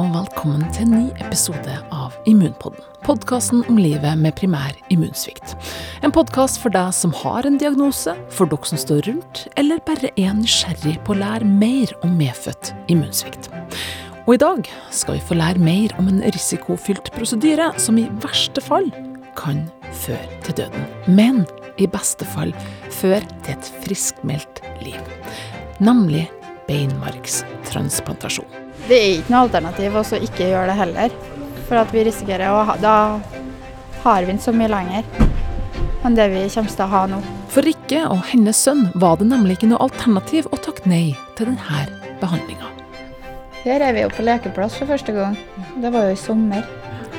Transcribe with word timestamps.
og 0.00 0.14
velkommen 0.14 0.62
til 0.72 0.86
en 0.86 0.92
ny 0.94 1.08
episode 1.20 1.72
av 1.92 2.14
Immunpodden. 2.28 2.80
Podkasten 3.04 3.60
om 3.68 3.76
livet 3.76 4.16
med 4.16 4.32
primær 4.38 4.72
immunsvikt. 4.92 5.52
En 6.06 6.14
podkast 6.14 6.56
for 6.62 6.72
deg 6.72 6.94
som 6.96 7.12
har 7.18 7.44
en 7.44 7.58
diagnose, 7.60 8.14
for 8.32 8.48
dere 8.48 8.70
som 8.70 8.80
står 8.80 9.02
rundt, 9.10 9.42
eller 9.60 9.82
bare 9.84 10.12
er 10.14 10.32
nysgjerrig 10.38 10.94
på 11.04 11.12
å 11.12 11.18
lære 11.20 11.48
mer 11.48 11.92
om 12.06 12.14
medfødt 12.16 12.72
immunsvikt. 12.92 13.50
Og 14.24 14.38
i 14.38 14.40
dag 14.40 14.72
skal 14.94 15.18
vi 15.18 15.26
få 15.32 15.36
lære 15.36 15.64
mer 15.68 15.92
om 16.00 16.08
en 16.08 16.24
risikofylt 16.30 17.12
prosedyre 17.16 17.68
som 17.76 18.00
i 18.00 18.08
verste 18.24 18.64
fall 18.64 18.88
kan 19.36 19.66
føre 20.06 20.40
til 20.46 20.62
døden. 20.62 20.88
Men 21.12 21.44
i 21.76 21.90
beste 21.90 22.24
fall 22.32 22.56
føre 23.02 23.26
til 23.44 23.58
et 23.58 23.72
friskmeldt 23.84 24.64
liv. 24.86 25.14
Nemlig 25.82 26.30
beinmargstransplantasjon. 26.70 28.69
Det 28.90 28.96
er 28.98 29.12
ikke 29.20 29.30
noe 29.30 29.44
alternativ 29.46 29.96
å 30.00 30.02
ikke 30.18 30.48
gjøre 30.50 30.72
det 30.72 30.74
heller. 30.80 31.12
For 31.68 31.78
at 31.78 31.92
vi 31.94 32.02
risikerer 32.08 32.50
å 32.50 32.64
ha 32.66 32.74
Da 32.82 32.94
har 34.02 34.24
vi 34.24 34.32
den 34.32 34.40
så 34.42 34.50
mye 34.56 34.70
lenger 34.72 35.06
enn 36.00 36.16
det 36.16 36.26
vi 36.32 36.40
kommer 36.48 36.72
til 36.72 36.82
å 36.86 36.90
ha 36.90 37.02
nå. 37.12 37.20
For 37.52 37.66
Rikke 37.66 38.00
og 38.08 38.24
hennes 38.32 38.58
sønn 38.64 38.86
var 38.98 39.18
det 39.20 39.28
nemlig 39.28 39.58
ikke 39.58 39.68
noe 39.70 39.84
alternativ 39.84 40.48
å 40.50 40.58
takke 40.64 40.88
nei 40.90 41.12
til 41.38 41.50
denne 41.52 41.82
behandlinga. 42.22 42.70
Her 43.60 43.84
er 43.84 43.94
vi 43.94 44.02
jo 44.06 44.12
på 44.16 44.24
lekeplass 44.24 44.78
for 44.80 44.88
første 44.88 45.14
gang. 45.14 45.36
Det 45.76 45.92
var 45.92 46.08
jo 46.08 46.14
i 46.16 46.18
sommer. 46.18 46.64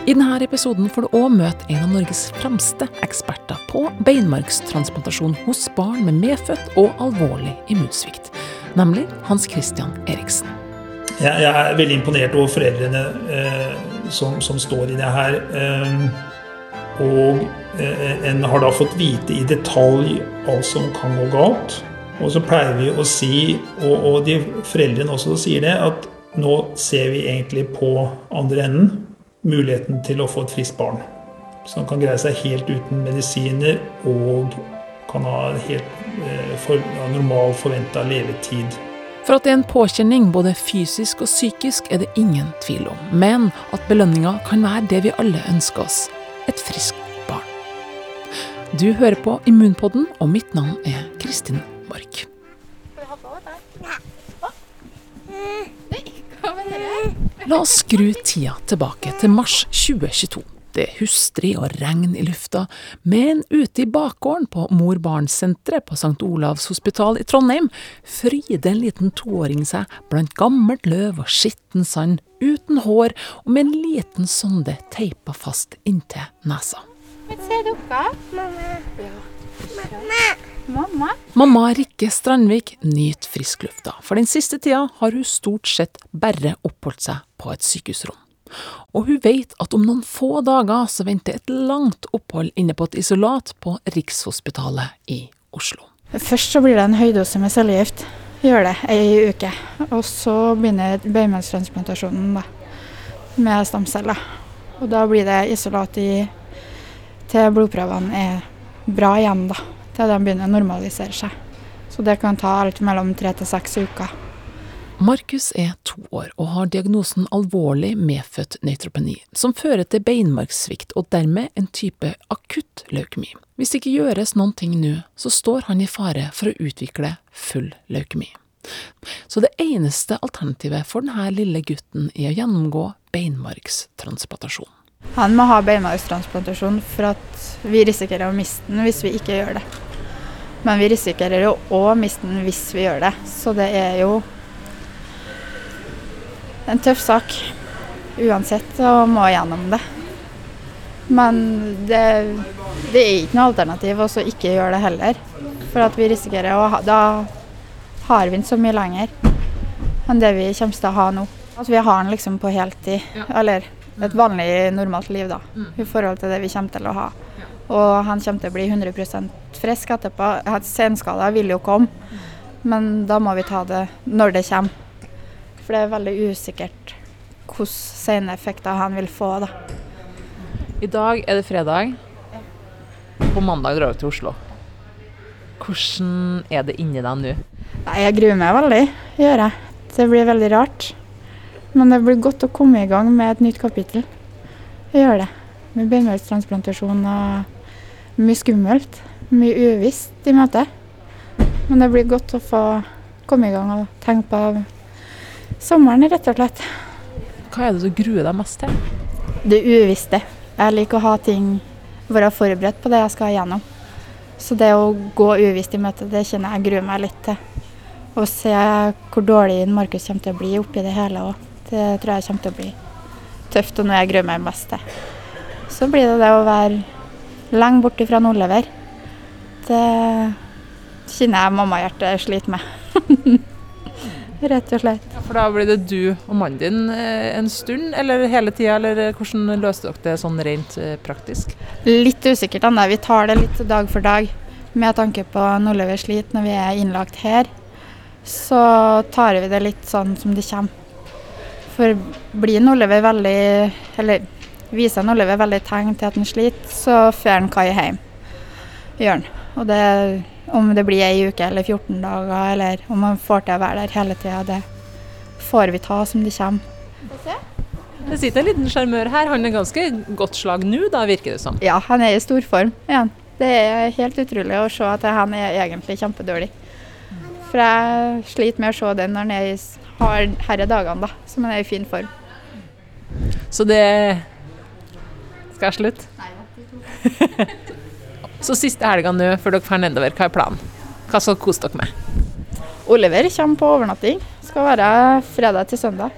I 0.01 0.15
denne 0.17 0.40
episoden 0.41 0.90
får 0.91 1.05
du 1.05 1.20
òg 1.21 1.27
møte 1.38 1.70
en 1.70 1.85
av 1.85 1.93
Norges 1.93 2.23
fremste 2.41 2.90
eksperter 3.05 3.62
på 3.70 3.85
beinmargstransplantasjon 4.07 5.38
hos 5.45 5.67
barn 5.77 6.01
med 6.09 6.17
medfødt 6.23 6.73
og 6.81 7.05
alvorlig 7.05 7.53
immunsvikt, 7.70 8.34
nemlig 8.81 9.05
Hans 9.29 9.45
Christian 9.48 9.93
Eriksen. 10.09 10.60
Jeg, 11.21 11.43
jeg 11.43 11.52
er 11.52 11.75
veldig 11.77 11.98
imponert 11.99 12.35
over 12.35 12.49
foreldrene 12.49 13.02
eh, 13.29 13.73
som, 14.09 14.39
som, 14.41 14.59
står 14.59 14.89
i 14.89 14.98
det 14.98 15.12
her. 15.17 15.38
Eh, 15.53 15.91
og 17.05 17.43
eh, 17.82 18.26
en 18.32 18.43
har 18.43 18.63
da 18.63 18.71
fått 18.73 18.98
vite 18.98 19.35
i 19.35 19.45
detalj 19.48 20.18
alt 20.49 20.65
som 20.65 20.90
kan 20.98 21.13
gå 21.20 21.29
galt. 21.34 21.77
Og 22.21 22.34
så 22.34 22.41
pleier 22.43 22.73
vi 22.77 22.90
å 22.90 23.05
si, 23.07 23.60
og, 23.82 23.93
og 23.93 24.18
de 24.26 24.40
foreldrene 24.68 25.13
også 25.13 25.37
sier 25.45 25.63
det, 25.65 25.77
at 25.77 26.10
nå 26.41 26.57
ser 26.79 27.10
vi 27.13 27.26
egentlig 27.27 27.67
på 27.76 27.95
andre 28.32 28.67
enden 28.67 28.91
muligheten 29.41 30.04
til 30.05 30.21
å 30.21 30.29
få 30.29 30.45
et 30.45 30.54
friskt 30.54 30.77
barn. 30.77 31.01
Som 31.70 31.85
kan 31.90 32.01
greie 32.01 32.17
seg 32.21 32.38
helt 32.41 32.70
uten 32.70 33.04
medisiner 33.05 33.77
og 34.10 34.54
kan 35.12 35.26
ha 35.27 35.51
helt 35.67 36.05
eh, 36.26 36.54
for, 36.65 36.82
ja, 36.82 37.10
normal 37.13 37.54
forventa 37.57 38.05
levetid. 38.07 38.77
For 39.32 39.40
at 39.40 39.46
det 39.48 39.51
er 39.54 39.62
en 39.62 39.63
påkjenning 39.63 40.24
både 40.35 40.51
fysisk 40.60 41.21
og 41.24 41.29
psykisk, 41.29 41.85
er 41.87 42.01
det 42.01 42.10
ingen 42.20 42.49
tvil 42.65 42.90
om. 42.91 42.98
Men 43.15 43.46
at 43.71 43.85
belønninga 43.88 44.34
kan 44.43 44.60
være 44.60 44.90
det 44.91 44.98
vi 45.05 45.13
alle 45.23 45.40
ønsker 45.48 45.85
oss 45.85 45.99
et 46.51 46.60
friskt 46.60 46.99
barn. 47.29 47.48
Du 48.76 48.90
hører 48.91 49.15
på 49.23 49.38
Immunpodden, 49.48 50.10
og 50.20 50.27
mitt 50.34 50.51
navn 50.51 50.76
er 50.84 51.07
Kristin 51.23 51.63
Mork. 51.88 52.26
La 57.48 57.62
oss 57.62 57.79
skru 57.85 58.10
tida 58.12 58.60
tilbake 58.68 59.16
til 59.23 59.32
mars 59.32 59.62
2022. 59.71 60.43
Det 60.75 60.85
er 60.85 60.99
hustrig 61.01 61.51
og 61.59 61.73
regn 61.81 62.15
i 62.15 62.23
lufta, 62.25 62.65
men 63.03 63.43
ute 63.51 63.83
i 63.83 63.89
bakgården 63.89 64.47
på 64.51 64.67
mor-barn-senteret 64.72 65.88
på 65.88 65.97
St. 66.00 66.16
Olavs 66.23 66.69
hospital 66.72 67.19
i 67.19 67.25
Trondheim 67.27 67.67
fryder 68.07 68.72
en 68.72 68.79
liten 68.83 69.11
toåring 69.17 69.66
seg 69.67 69.91
blant 70.11 70.35
gammelt 70.39 70.88
løv 70.88 71.19
og 71.23 71.31
skitten 71.31 71.83
sand, 71.88 72.22
uten 72.41 72.81
hår 72.85 73.13
og 73.44 73.51
med 73.51 73.67
en 73.67 73.75
liten 73.75 74.29
sonde 74.29 74.77
teipa 74.95 75.35
fast 75.35 75.77
inntil 75.83 76.31
nesa. 76.47 76.81
Se 77.31 77.59
dukka. 77.67 78.07
Mamma. 78.35 78.72
Ja. 78.99 79.11
Mamma. 79.75 80.23
Mamma. 80.71 81.11
Mamma 81.33 81.67
Rikke 81.75 82.09
Strandvik 82.11 82.77
nyter 82.85 83.29
frisklufta, 83.29 83.95
for 84.01 84.19
den 84.19 84.27
siste 84.29 84.59
tida 84.61 84.85
har 84.99 85.15
hun 85.15 85.27
stort 85.27 85.67
sett 85.67 85.99
bare 86.11 86.55
oppholdt 86.67 87.07
seg 87.07 87.23
på 87.41 87.51
et 87.53 87.65
sykehusrom. 87.65 88.19
Og 88.94 89.07
hun 89.07 89.19
vet 89.23 89.56
at 89.62 89.73
om 89.73 89.85
noen 89.85 90.01
få 90.06 90.41
dager 90.45 90.89
så 90.91 91.06
venter 91.07 91.39
et 91.39 91.51
langt 91.51 92.07
opphold 92.16 92.51
inne 92.59 92.75
på 92.78 92.89
et 92.89 93.00
isolat 93.01 93.53
på 93.63 93.78
Rikshospitalet 93.95 95.12
i 95.12 95.23
Oslo. 95.56 95.88
Først 96.12 96.51
så 96.51 96.61
blir 96.63 96.75
det 96.75 96.84
en 96.84 97.00
høydose 97.00 97.40
med 97.40 97.53
cellegift. 97.53 98.06
Gjør 98.41 98.66
det 98.67 98.75
ei 98.91 99.29
uke. 99.29 99.51
Og 99.91 100.01
så 100.07 100.56
begynner 100.59 101.00
beinmargstransplantasjonen 101.06 102.34
da, 102.35 102.44
med 103.38 103.67
stamceller. 103.69 104.19
Og 104.81 104.90
da 104.91 105.06
blir 105.07 105.28
det 105.28 105.44
isolat 105.53 106.00
i, 106.01 106.25
til 107.31 107.53
blodprøvene 107.56 108.25
er 108.25 108.41
bra 108.90 109.13
igjen, 109.22 109.45
da. 109.51 109.59
Til 109.95 110.09
de 110.09 110.17
begynner 110.25 110.50
å 110.50 110.56
normalisere 110.56 111.16
seg. 111.16 111.38
Så 111.91 112.03
det 112.03 112.17
kan 112.19 112.40
ta 112.40 112.57
alt 112.63 112.81
mellom 112.84 113.13
tre 113.16 113.31
til 113.38 113.47
seks 113.47 113.78
uker. 113.84 114.30
Markus 115.01 115.51
er 115.56 115.72
to 115.81 115.97
år 116.13 116.28
og 116.38 116.50
har 116.53 116.67
diagnosen 116.69 117.23
alvorlig 117.34 117.95
medfødt 117.97 118.59
nøytropeni, 118.62 119.16
som 119.34 119.50
fører 119.57 119.81
til 119.89 120.03
beinmargssvikt 120.06 120.91
og 120.94 121.07
dermed 121.09 121.50
en 121.57 121.66
type 121.73 122.12
akutt 122.29 122.84
leukemi. 122.94 123.31
Hvis 123.57 123.72
det 123.73 123.79
ikke 123.79 123.95
gjøres 123.95 124.35
noen 124.38 124.51
ting 124.53 124.75
nå, 124.78 125.00
så 125.17 125.31
står 125.34 125.66
han 125.72 125.79
i 125.81 125.88
fare 125.90 126.28
for 126.38 126.51
å 126.51 126.67
utvikle 126.67 127.16
full 127.34 127.72
leukemi. 127.90 128.28
Så 129.25 129.41
det 129.41 129.50
eneste 129.57 130.19
alternativet 130.22 130.85
for 130.85 131.01
denne 131.01 131.31
lille 131.34 131.63
gutten 131.66 132.11
er 132.13 132.29
å 132.29 132.35
gjennomgå 132.38 132.84
beinmargstransplantasjon. 133.16 134.69
Han 135.16 135.34
må 135.34 135.47
ha 135.50 135.63
beinmargstransplantasjon 135.66 136.78
for 136.91 137.16
at 137.16 137.47
vi 137.66 137.81
risikerer 137.90 138.28
å 138.28 138.38
miste 138.38 138.69
den 138.69 138.84
hvis 138.85 139.01
vi 139.07 139.16
ikke 139.17 139.40
gjør 139.40 139.57
det. 139.57 139.66
Men 140.61 140.78
vi 140.78 140.91
risikerer 140.94 141.47
jo 141.47 141.56
å 141.73 141.81
miste 141.97 142.29
den 142.29 142.45
hvis 142.45 142.61
vi 142.78 142.85
gjør 142.85 143.01
det, 143.07 143.11
så 143.25 143.56
det 143.57 143.72
er 143.81 143.97
jo 144.03 144.22
en 146.69 146.79
tøff 146.79 146.99
sak 147.01 147.33
uansett, 148.22 148.77
og 148.79 149.09
må 149.09 149.25
gjennom 149.31 149.69
det. 149.72 149.81
Men 151.11 151.41
det, 151.88 152.03
det 152.94 153.01
er 153.01 153.17
ikke 153.23 153.38
noe 153.38 153.49
alternativ 153.49 153.99
å 154.03 154.07
ikke 154.22 154.53
gjøre 154.53 154.75
det 154.75 154.83
heller. 154.85 155.22
For 155.72 155.83
at 155.83 155.97
vi 155.99 156.09
risikerer 156.11 156.55
å 156.55 156.67
ha 156.72 156.81
Da 156.83 157.01
har 158.07 158.27
vi 158.27 158.35
den 158.35 158.47
så 158.47 158.57
mye 158.59 158.75
lenger 158.75 159.11
enn 160.11 160.19
det 160.19 160.33
vi 160.35 160.49
kommer 160.57 160.75
til 160.75 160.89
å 160.89 160.95
ha 160.97 161.05
nå. 161.16 161.27
At 161.61 161.69
vi 161.69 161.79
har 161.79 162.03
den 162.03 162.11
liksom 162.11 162.39
på 162.41 162.51
heltid. 162.51 163.03
Ja. 163.16 163.28
Eller 163.39 163.67
et 164.01 164.16
vanlig, 164.17 164.47
normalt 164.75 165.11
liv, 165.13 165.29
da. 165.29 165.39
Mm. 165.55 165.67
I 165.78 165.85
forhold 165.88 166.19
til 166.19 166.31
det 166.31 166.39
vi 166.43 166.49
kommer 166.51 166.73
til 166.73 166.89
å 166.89 166.95
ha. 166.97 167.07
Og 167.72 167.91
han 168.07 168.19
kommer 168.23 168.43
til 168.43 168.51
å 168.51 168.55
bli 168.55 168.66
100 168.67 169.29
frisk 169.61 169.93
etterpå. 169.95 170.31
Senskader 170.67 171.31
vil 171.35 171.53
jo 171.53 171.59
komme, 171.63 171.88
men 172.67 173.05
da 173.07 173.19
må 173.23 173.35
vi 173.38 173.45
ta 173.47 173.63
det 173.67 173.85
når 174.05 174.35
det 174.35 174.47
kommer. 174.49 174.91
For 175.71 175.77
det 175.79 175.85
er 175.85 175.91
veldig 175.93 176.13
usikkert 176.27 176.89
hvilke 177.47 177.65
seneffekter 177.71 178.75
han 178.75 178.97
vil 178.99 179.05
få. 179.07 179.29
da. 179.39 179.47
I 180.83 180.87
dag 180.91 181.21
er 181.23 181.37
det 181.39 181.45
fredag. 181.47 181.93
På 183.31 183.39
mandag 183.39 183.77
drar 183.77 183.93
du 183.95 184.01
til 184.01 184.09
Oslo. 184.09 184.33
Hvordan 185.63 186.43
er 186.51 186.65
det 186.67 186.75
inni 186.75 186.99
deg 186.99 187.21
nå? 187.21 187.31
Nei, 187.85 188.01
Jeg 188.03 188.17
gruer 188.17 188.35
meg 188.41 188.57
veldig, 188.57 188.81
gjør 189.21 189.43
jeg. 189.45 189.71
Det 189.95 190.09
blir 190.11 190.27
veldig 190.27 190.49
rart. 190.51 190.89
Men 191.71 191.95
det 191.95 192.01
blir 192.03 192.19
godt 192.27 192.43
å 192.43 192.51
komme 192.51 192.83
i 192.83 192.91
gang 192.91 193.07
med 193.15 193.37
et 193.37 193.45
nytt 193.47 193.63
kapittel. 193.63 194.03
Jeg 194.91 195.05
gjør 195.05 195.23
det. 195.23 195.29
Med 195.79 195.87
beinmargstransplantasjon 195.95 197.07
og 197.13 198.19
mye 198.19 198.41
skummelt. 198.43 198.99
Mye 199.31 199.71
uvisst 199.77 200.27
i 200.27 200.35
møte. 200.35 200.67
Men 201.71 201.79
det 201.79 201.91
blir 201.95 202.11
godt 202.11 202.35
å 202.35 202.43
få 202.43 202.65
komme 203.23 203.47
i 203.47 203.55
gang 203.55 203.71
og 203.79 203.87
tenke 204.03 204.27
på 204.35 204.43
sommeren, 205.61 206.09
rett 206.09 206.27
og 206.27 206.38
slett. 206.38 206.61
Hva 207.51 207.67
er 207.67 207.75
det 207.75 207.85
du 207.85 208.03
gruer 208.03 208.25
deg 208.25 208.37
mest 208.37 208.61
til? 208.61 208.73
Det 209.43 209.61
uvisste. 209.66 210.22
Jeg 210.58 210.75
liker 210.75 210.99
å 210.99 211.05
ha 211.05 211.13
ting, 211.22 211.53
være 212.11 212.31
forberedt 212.34 212.81
på 212.81 212.91
det 212.91 213.02
jeg 213.03 213.13
skal 213.16 213.34
igjennom. 213.34 213.63
Så 214.41 214.58
det 214.58 214.72
å 214.73 214.91
gå 215.16 215.29
uvisst 215.37 215.75
i 215.78 215.81
møte, 215.81 216.08
det 216.09 216.25
kjenner 216.28 216.55
jeg 216.55 216.66
gruer 216.67 216.85
meg 216.85 217.03
litt 217.05 217.19
til. 217.25 217.37
Og 218.17 218.28
se 218.28 218.52
hvor 218.52 219.25
dårlig 219.25 219.63
Markus 219.72 220.08
kommer 220.09 220.25
til 220.25 220.35
å 220.35 220.40
bli 220.40 220.55
oppi 220.59 220.84
det 220.84 220.96
hele 220.96 221.28
òg. 221.29 221.46
Det 221.69 221.85
tror 222.03 222.17
jeg 222.17 222.28
kommer 222.28 222.46
til 222.46 222.52
å 222.52 222.58
bli 222.58 222.72
tøft, 223.52 223.79
og 223.79 223.87
noe 223.87 224.02
jeg 224.02 224.11
gruer 224.11 224.28
meg 224.28 224.43
mest 224.43 224.72
til. 224.72 224.97
Så 225.72 225.87
blir 225.91 226.09
det 226.09 226.17
det 226.19 226.31
å 226.34 226.43
være 226.47 226.81
lenge 227.55 227.85
borte 227.85 228.08
fra 228.09 228.19
Nordlever. 228.23 228.67
Det 229.69 229.85
kjenner 231.11 231.46
jeg 231.46 231.58
mammahjertet 231.59 232.25
sliter 232.25 232.58
med. 232.58 233.41
rett 234.49 234.73
og 234.73 234.82
slett. 234.82 235.08
Ja, 235.14 235.22
for 235.26 235.38
da 235.38 235.46
blir 235.53 235.67
det 235.70 235.78
du 235.90 236.14
og 236.14 236.35
mannen 236.35 236.59
din 236.61 236.90
eh, 236.90 237.38
en 237.38 237.49
stund, 237.52 237.93
eller 237.97 238.26
hele 238.32 238.53
tida, 238.55 238.76
eller 238.79 238.97
eh, 239.08 239.16
hvordan 239.17 239.61
løste 239.61 239.90
dere 239.90 240.03
det 240.05 240.17
sånn 240.22 240.41
rent 240.46 240.78
eh, 240.82 240.97
praktisk? 241.03 241.55
Litt 241.85 242.26
usikkert 242.26 242.66
ennå. 242.70 242.88
Vi 242.90 242.99
tar 243.05 243.29
det 243.29 243.40
litt 243.41 243.64
dag 243.70 243.90
for 243.91 244.05
dag. 244.05 244.29
Med 244.73 244.96
tanke 244.96 245.26
på 245.28 245.46
Nordlever 245.61 245.99
sliter 245.99 246.38
når 246.38 246.47
vi 246.47 246.53
er 246.55 246.79
innlagt 246.79 247.20
her, 247.22 247.49
så 248.23 248.61
tar 249.11 249.41
vi 249.41 249.49
det 249.52 249.59
litt 249.61 249.88
sånn 249.88 250.16
som 250.17 250.35
det 250.38 250.46
kommer. 250.47 250.78
For 251.72 251.96
blir 252.35 252.67
Oliver 252.67 252.99
veldig 253.02 253.72
Eller 254.02 254.26
viser 254.76 255.08
Oliver 255.09 255.40
veldig 255.40 255.59
tegn 255.67 255.96
til 255.96 256.10
at 256.10 256.18
han 256.20 256.28
sliter, 256.28 256.68
så 256.72 256.98
får 257.16 257.38
han 257.38 257.50
Kai 257.52 257.70
hjem. 257.72 258.00
Gjør 259.00 259.18
han. 259.18 259.26
Og 259.60 259.68
det, 259.68 259.82
om 260.51 260.74
det 260.75 260.83
blir 260.88 261.03
ei 261.06 261.27
uke 261.30 261.45
eller 261.48 261.63
14 261.63 262.01
dager, 262.03 262.51
eller 262.53 262.83
om 262.92 263.01
man 263.06 263.19
får 263.19 263.48
til 263.48 263.56
å 263.56 263.62
være 263.63 263.86
der 263.86 263.95
hele 263.95 264.18
tida, 264.19 264.44
det 264.48 264.62
får 265.51 265.74
vi 265.74 265.81
ta 265.83 266.03
som 266.06 266.24
det 266.25 266.33
kommer. 266.36 266.59
Det 268.01 268.18
sitter 268.18 268.42
en 268.42 268.48
liten 268.50 268.69
sjarmør 268.71 269.12
her. 269.13 269.30
Han 269.30 269.45
er 269.45 269.53
ganske 269.53 269.83
godt 270.18 270.36
slag 270.36 270.63
nå, 270.68 270.88
da 270.92 271.03
virker 271.07 271.36
det 271.36 271.42
som. 271.44 271.59
Ja, 271.63 271.77
han 271.86 272.01
er 272.01 272.15
i 272.15 272.24
storform 272.24 272.74
igjen. 272.89 273.12
Det 273.42 273.50
er 273.50 273.94
helt 273.95 274.18
utrolig 274.21 274.57
å 274.57 274.69
se 274.74 274.86
at 274.86 275.06
han 275.06 275.33
er 275.38 275.59
egentlig 275.63 276.00
kjempedårlig. 276.01 276.50
For 277.51 277.62
jeg 277.62 278.25
sliter 278.31 278.63
med 278.63 278.74
å 278.74 278.77
se 278.77 278.94
det 278.98 279.07
når 279.12 279.25
han 279.25 279.33
er 279.36 279.48
i, 279.51 279.56
har 280.01 280.27
herre 280.48 280.68
dagene, 280.69 281.07
da, 281.07 281.30
som 281.30 281.45
han 281.45 281.56
er 281.56 281.63
i 281.63 281.68
fin 281.68 281.86
form. 281.89 282.09
Så 283.51 283.65
det 283.68 283.81
skal 285.56 285.69
jeg 285.69 285.77
slutte? 285.80 286.07
Så 288.42 288.56
siste 288.58 288.88
helga 288.90 289.12
nå 289.14 289.28
før 289.42 289.58
dere 289.58 289.66
drar 289.68 289.82
nedover, 289.84 290.14
hva 290.18 290.26
er 290.26 290.34
planen? 290.34 290.62
Hva 291.12 291.20
skal 291.22 291.36
dere 291.36 291.44
kose 291.44 291.62
dere 291.62 291.78
med? 291.78 291.92
Oliver 292.92 293.30
kommer 293.36 293.60
på 293.60 293.68
overnatting. 293.76 294.22
Skal 294.44 294.66
være 294.66 294.88
fredag 295.36 295.70
til 295.70 295.80
søndag. 295.80 296.16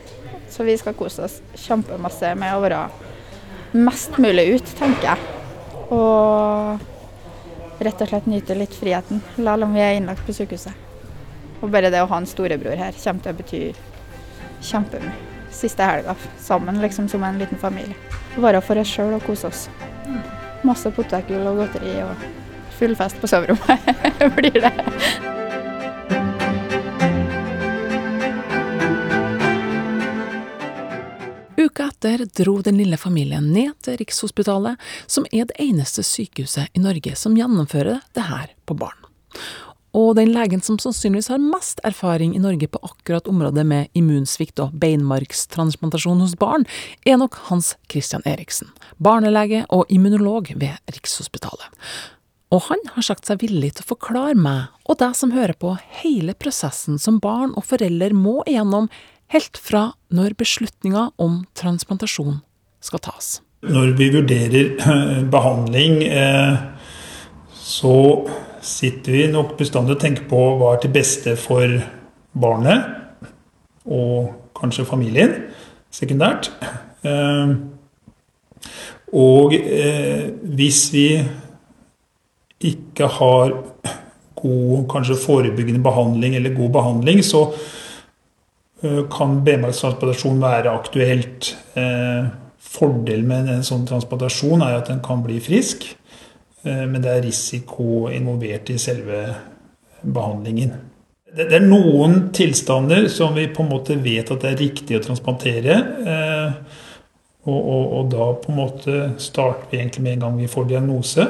Så 0.50 0.64
vi 0.64 0.78
skal 0.80 0.96
kose 0.96 1.26
oss 1.26 1.40
kjempemasse 1.66 2.32
med 2.40 2.56
å 2.56 2.62
være 2.64 2.80
mest 3.76 4.16
mulig 4.22 4.46
ut, 4.56 4.72
tenker 4.80 5.10
jeg. 5.12 5.20
Og 5.94 7.84
rett 7.84 8.04
og 8.06 8.10
slett 8.14 8.30
nyte 8.32 8.56
litt 8.56 8.76
friheten, 8.78 9.20
selv 9.36 9.68
om 9.68 9.76
vi 9.76 9.84
er 9.84 9.98
innlagt 9.98 10.24
på 10.24 10.36
sykehuset. 10.38 10.80
Og 11.60 11.72
bare 11.74 11.92
det 11.92 12.04
å 12.04 12.08
ha 12.12 12.22
en 12.22 12.30
storebror 12.30 12.80
her 12.80 12.96
kommer 13.04 13.26
til 13.26 13.34
å 13.34 13.40
bety 13.42 13.62
kjempemye. 14.64 15.16
Siste 15.54 15.86
helga 15.86 16.16
sammen, 16.42 16.80
liksom 16.82 17.12
som 17.12 17.24
en 17.28 17.42
liten 17.42 17.60
familie. 17.60 17.98
Være 18.40 18.64
for 18.64 18.80
oss 18.80 18.96
sjøl 18.96 19.18
og 19.18 19.28
kose 19.28 19.52
oss. 19.52 19.68
Masse 20.64 20.92
potetgull 20.96 21.44
og 21.50 21.60
godteri 21.60 21.98
og 22.06 22.24
full 22.78 22.96
fest 22.96 23.20
på 23.20 23.28
soverommet 23.28 23.84
blir 24.38 24.60
det. 24.64 24.74
Uka 31.64 31.88
etter 31.88 32.26
dro 32.38 32.62
den 32.62 32.78
lille 32.78 32.98
familien 32.98 33.52
ned 33.54 33.76
til 33.86 34.00
Rikshospitalet, 34.02 34.80
som 35.08 35.28
er 35.32 35.48
det 35.48 35.60
eneste 35.64 36.04
sykehuset 36.04 36.72
i 36.76 36.82
Norge 36.84 37.16
som 37.16 37.38
gjennomfører 37.38 38.02
det 38.16 38.26
her 38.28 38.52
på 38.68 38.76
barn. 38.80 39.00
Og 39.94 40.16
den 40.18 40.32
legen 40.34 40.62
som 40.66 40.80
sannsynligvis 40.82 41.30
har 41.30 41.42
mest 41.42 41.82
erfaring 41.86 42.34
i 42.34 42.42
Norge 42.42 42.68
på 42.68 42.82
akkurat 42.82 43.28
området 43.30 43.66
med 43.70 43.94
immunsvikt 43.98 44.62
og 44.64 44.74
beinmargstransplantasjon 44.82 46.24
hos 46.24 46.34
barn, 46.42 46.66
er 47.06 47.20
nok 47.22 47.38
Hans 47.52 47.76
Christian 47.92 48.26
Eriksen, 48.26 48.72
barnelege 48.98 49.68
og 49.70 49.86
immunolog 49.94 50.56
ved 50.58 50.82
Rikshospitalet. 50.90 51.70
Og 52.54 52.68
han 52.68 52.82
har 52.96 53.06
sagt 53.06 53.30
seg 53.30 53.42
villig 53.42 53.76
til 53.76 53.86
å 53.86 53.92
forklare 53.96 54.38
meg 54.38 54.90
og 54.90 55.00
deg 55.02 55.16
som 55.18 55.34
hører 55.34 55.56
på, 55.58 55.76
hele 56.02 56.36
prosessen 56.38 57.00
som 57.02 57.22
barn 57.22 57.54
og 57.58 57.66
foreldre 57.66 58.14
må 58.18 58.42
igjennom 58.50 58.90
helt 59.34 59.58
fra 59.58 59.88
når 60.14 60.36
beslutninga 60.38 61.08
om 61.22 61.44
transplantasjon 61.58 62.42
skal 62.84 63.02
tas. 63.02 63.36
Når 63.64 63.94
vi 63.98 64.10
vurderer 64.14 64.74
behandling, 65.34 66.02
eh, 66.04 66.58
så 67.54 67.96
sitter 68.64 69.12
vi 69.12 69.28
nok 69.32 69.58
bestandig 69.60 69.98
og 69.98 70.02
tenker 70.02 70.28
på 70.30 70.40
hva 70.60 70.74
er 70.74 70.82
til 70.84 70.94
beste 70.96 71.36
for 71.40 71.78
barnet, 72.40 72.88
og 73.84 74.32
kanskje 74.58 74.88
familien, 74.88 75.36
sekundært. 75.94 76.50
Eh, 77.04 77.54
og 79.14 79.54
eh, 79.58 80.30
hvis 80.56 80.88
vi 80.94 81.08
ikke 82.64 83.10
har 83.20 83.54
god 84.40 84.86
kanskje 84.92 85.20
forebyggende 85.20 85.84
behandling 85.84 86.38
eller 86.40 86.56
god 86.56 86.72
behandling, 86.80 87.24
så 87.24 87.50
kan 88.84 89.38
benmargstransplantasjon 89.46 90.42
være 90.44 90.72
aktuelt. 90.76 91.54
Fordelen 92.74 93.28
med 93.30 93.52
en 93.52 93.64
sånn 93.64 93.86
transplantasjon 93.88 94.64
er 94.66 94.80
at 94.80 94.90
den 94.92 95.00
kan 95.06 95.22
bli 95.24 95.38
frisk, 95.44 95.86
men 96.64 97.02
det 97.04 97.12
er 97.12 97.26
risiko 97.26 98.08
involvert 98.08 98.70
i 98.72 98.78
selve 98.80 99.26
behandlingen. 100.04 100.74
Det 101.34 101.58
er 101.58 101.66
noen 101.66 102.30
tilstander 102.36 103.08
som 103.12 103.34
vi 103.36 103.48
på 103.52 103.64
en 103.64 103.72
måte 103.72 103.98
vet 104.00 104.30
at 104.32 104.44
det 104.44 104.52
er 104.52 104.60
riktig 104.62 105.00
å 105.00 105.04
transplantere. 105.04 105.80
Og, 107.44 107.58
og, 107.58 107.88
og 107.98 108.12
da 108.14 108.28
på 108.40 108.52
en 108.52 108.60
måte 108.60 109.00
starter 109.20 109.72
vi 109.72 109.80
egentlig 109.82 110.04
med 110.06 110.16
en 110.18 110.28
gang 110.28 110.38
vi 110.38 110.52
får 110.52 110.70
diagnose. 110.70 111.26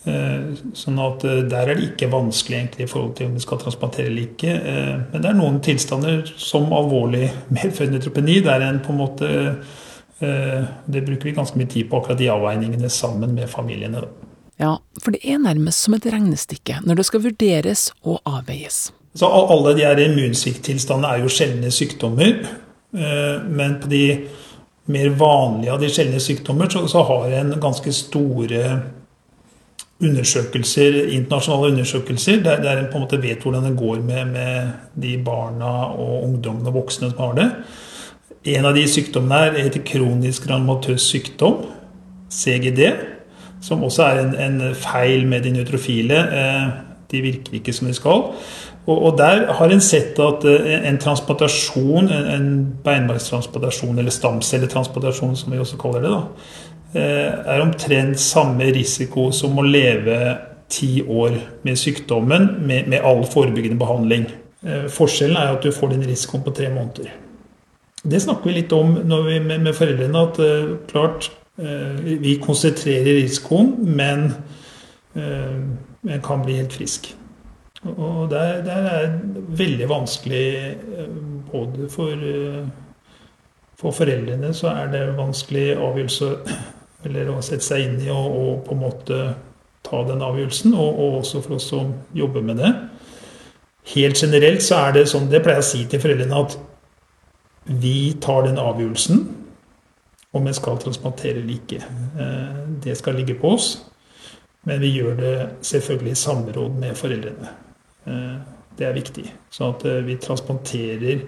Sånn 0.00 0.96
at 1.04 1.26
der 1.52 1.68
er 1.68 1.76
det 1.76 1.90
ikke 1.90 2.08
vanskelig 2.08 2.56
egentlig 2.56 2.86
i 2.86 2.88
forhold 2.88 3.12
til 3.18 3.28
om 3.28 3.36
vi 3.36 3.44
skal 3.44 3.60
transplantere 3.60 4.08
eller 4.08 4.30
ikke. 4.30 4.56
Men 5.12 5.20
det 5.20 5.28
er 5.28 5.36
noen 5.36 5.60
tilstander 5.64 6.24
som 6.40 6.72
alvorlig 6.72 7.26
medfødt 7.58 7.92
neutropeni, 7.92 8.40
der 8.46 8.64
en 8.64 8.80
på 8.80 8.94
en 8.94 9.02
måte 9.02 9.30
Det 10.20 11.00
bruker 11.00 11.24
vi 11.24 11.32
ganske 11.36 11.56
mye 11.56 11.68
tid 11.72 11.86
på, 11.88 11.96
akkurat 11.96 12.18
de 12.20 12.26
avveiningene 12.28 12.88
sammen 12.92 13.32
med 13.36 13.48
familiene. 13.48 14.02
Ja, 14.60 14.76
for 15.00 15.16
det 15.16 15.22
er 15.24 15.40
nærmest 15.40 15.86
som 15.86 15.96
et 15.96 16.06
regnestykke 16.12 16.82
når 16.84 17.00
det 17.00 17.06
skal 17.08 17.24
vurderes 17.24 17.88
og 18.04 18.20
avveies. 18.28 18.90
Så 19.16 19.26
alle 19.26 19.72
de 19.74 19.86
her 19.86 19.98
immunsvikttilstandene 20.04 21.16
er 21.16 21.24
jo 21.24 21.32
sjeldne 21.32 21.72
sykdommer. 21.74 22.36
Men 22.92 23.78
på 23.80 23.90
de 23.90 24.04
mer 24.90 25.12
vanlige 25.18 25.72
av 25.72 25.82
de 25.82 25.90
sjeldne 25.92 26.20
sykdommer 26.22 26.70
så, 26.70 27.02
har 27.06 27.36
en 27.40 27.54
ganske 27.62 27.92
store 27.94 28.64
undersøkelser, 30.00 30.96
internasjonale 31.12 31.74
undersøkelser 31.74 32.40
der, 32.44 32.64
en 32.72 32.88
på 32.90 32.98
en 32.98 33.04
måte 33.04 33.20
vet 33.20 33.42
hvordan 33.44 33.66
det 33.68 33.76
går 33.78 34.00
med, 34.04 34.32
med 34.32 34.70
de 35.02 35.16
barna 35.24 35.72
og 35.92 36.24
ungdommene 36.24 36.70
og 36.70 36.78
voksne 36.80 37.10
som 37.10 37.20
har 37.20 37.36
det. 37.36 37.48
En 38.56 38.64
av 38.64 38.76
de 38.76 38.86
sykdommene 38.88 39.42
her 39.42 39.58
heter 39.60 39.84
kronisk 39.84 40.46
granulatøs 40.48 41.04
sykdom, 41.12 41.66
CGD, 42.32 42.80
som 43.60 43.84
også 43.84 44.06
er 44.06 44.22
en, 44.24 44.34
en 44.34 44.74
feil 44.74 45.26
med 45.28 45.44
de 45.44 45.54
neutrofile. 45.54 46.24
De 47.10 47.22
virker 47.22 47.58
ikke 47.58 47.74
som 47.76 47.88
de 47.90 47.94
skal. 47.96 48.24
Og, 48.86 48.96
og 48.96 49.18
der 49.18 49.44
har 49.52 49.72
en 49.72 49.82
sett 49.84 50.18
at 50.22 50.46
en 50.48 50.98
transplantasjon, 50.98 52.08
en, 52.08 52.28
en 52.34 52.50
beinmargstransplantasjon, 52.84 53.98
eller 53.98 54.14
stamcelletransplantasjon 54.14 55.36
som 55.36 55.52
vi 55.52 55.60
også 55.60 55.78
kaller 55.80 56.06
det, 56.06 56.12
da, 56.16 57.00
er 57.00 57.62
omtrent 57.62 58.18
samme 58.18 58.66
risiko 58.74 59.28
som 59.36 59.60
å 59.60 59.66
leve 59.66 60.16
ti 60.70 61.02
år 61.02 61.36
med 61.66 61.78
sykdommen 61.78 62.54
med, 62.66 62.88
med 62.90 63.04
all 63.06 63.24
forebyggende 63.28 63.78
behandling. 63.78 64.30
Forskjellen 64.92 65.38
er 65.38 65.54
at 65.54 65.64
du 65.64 65.72
får 65.74 65.94
den 65.94 66.06
risikoen 66.06 66.44
på 66.46 66.54
tre 66.56 66.68
måneder. 66.72 67.12
Det 68.02 68.20
snakker 68.22 68.48
vi 68.48 68.56
litt 68.60 68.72
om 68.72 68.94
vi, 68.96 69.40
med, 69.40 69.60
med, 69.60 69.74
foreldrene. 69.76 70.24
At 70.24 70.40
uh, 70.40 70.76
klart 70.88 71.30
vi 72.22 72.38
konsentrerer 72.42 73.18
risikoen, 73.20 73.74
men 73.96 74.30
uh, 75.16 75.56
en 76.08 76.22
kan 76.24 76.44
bli 76.44 76.56
helt 76.60 76.72
frisk. 76.72 77.10
Og 77.84 78.30
det 78.30 78.40
er 78.72 79.18
veldig 79.56 79.88
vanskelig 79.88 80.46
både 81.52 81.88
for, 81.92 82.24
for 83.80 83.96
foreldrene 83.96 84.52
så 84.56 84.74
er 84.82 84.90
det 84.92 85.00
vanskelig 85.16 85.70
avgjørelse 85.76 86.28
eller 87.08 87.30
å 87.32 87.38
sette 87.44 87.64
seg 87.64 87.86
inn 87.86 88.00
i 88.04 88.10
og, 88.12 88.36
og 88.36 88.58
på 88.66 88.76
en 88.76 88.82
måte 88.82 89.20
ta 89.86 90.02
den 90.04 90.22
avgjørelsen, 90.22 90.74
og, 90.74 90.88
og, 90.88 91.18
også 91.22 91.40
for 91.44 91.56
oss 91.56 91.70
som 91.72 91.94
jobber 92.14 92.44
med 92.44 92.60
det. 92.60 92.72
Helt 93.94 94.22
generelt 94.22 94.62
så 94.62 94.82
er 94.86 94.98
det 94.98 95.06
sånn, 95.08 95.30
det 95.32 95.40
pleier 95.42 95.62
jeg 95.62 95.66
å 95.66 95.70
si 95.70 95.84
til 95.88 96.02
foreldrene, 96.02 96.42
at 96.44 96.58
vi 97.80 98.12
tar 98.20 98.44
den 98.46 98.60
avgjørelsen 98.60 99.24
om 100.32 100.46
en 100.46 100.54
skal 100.54 100.78
transplantere 100.78 101.40
eller 101.40 101.54
ikke. 101.56 101.80
Det 102.84 102.94
skal 102.98 103.18
ligge 103.18 103.34
på 103.40 103.54
oss, 103.56 103.68
men 104.68 104.80
vi 104.82 104.92
gjør 104.94 105.16
det 105.18 105.34
selvfølgelig 105.66 106.12
i 106.12 106.20
samråd 106.22 106.78
med 106.78 106.98
foreldrene. 106.98 107.52
Det 108.76 108.86
er 108.86 108.94
viktig. 108.96 109.26
Så 109.50 109.72
at 109.74 109.84
vi 110.06 110.18
transplanterer 110.22 111.24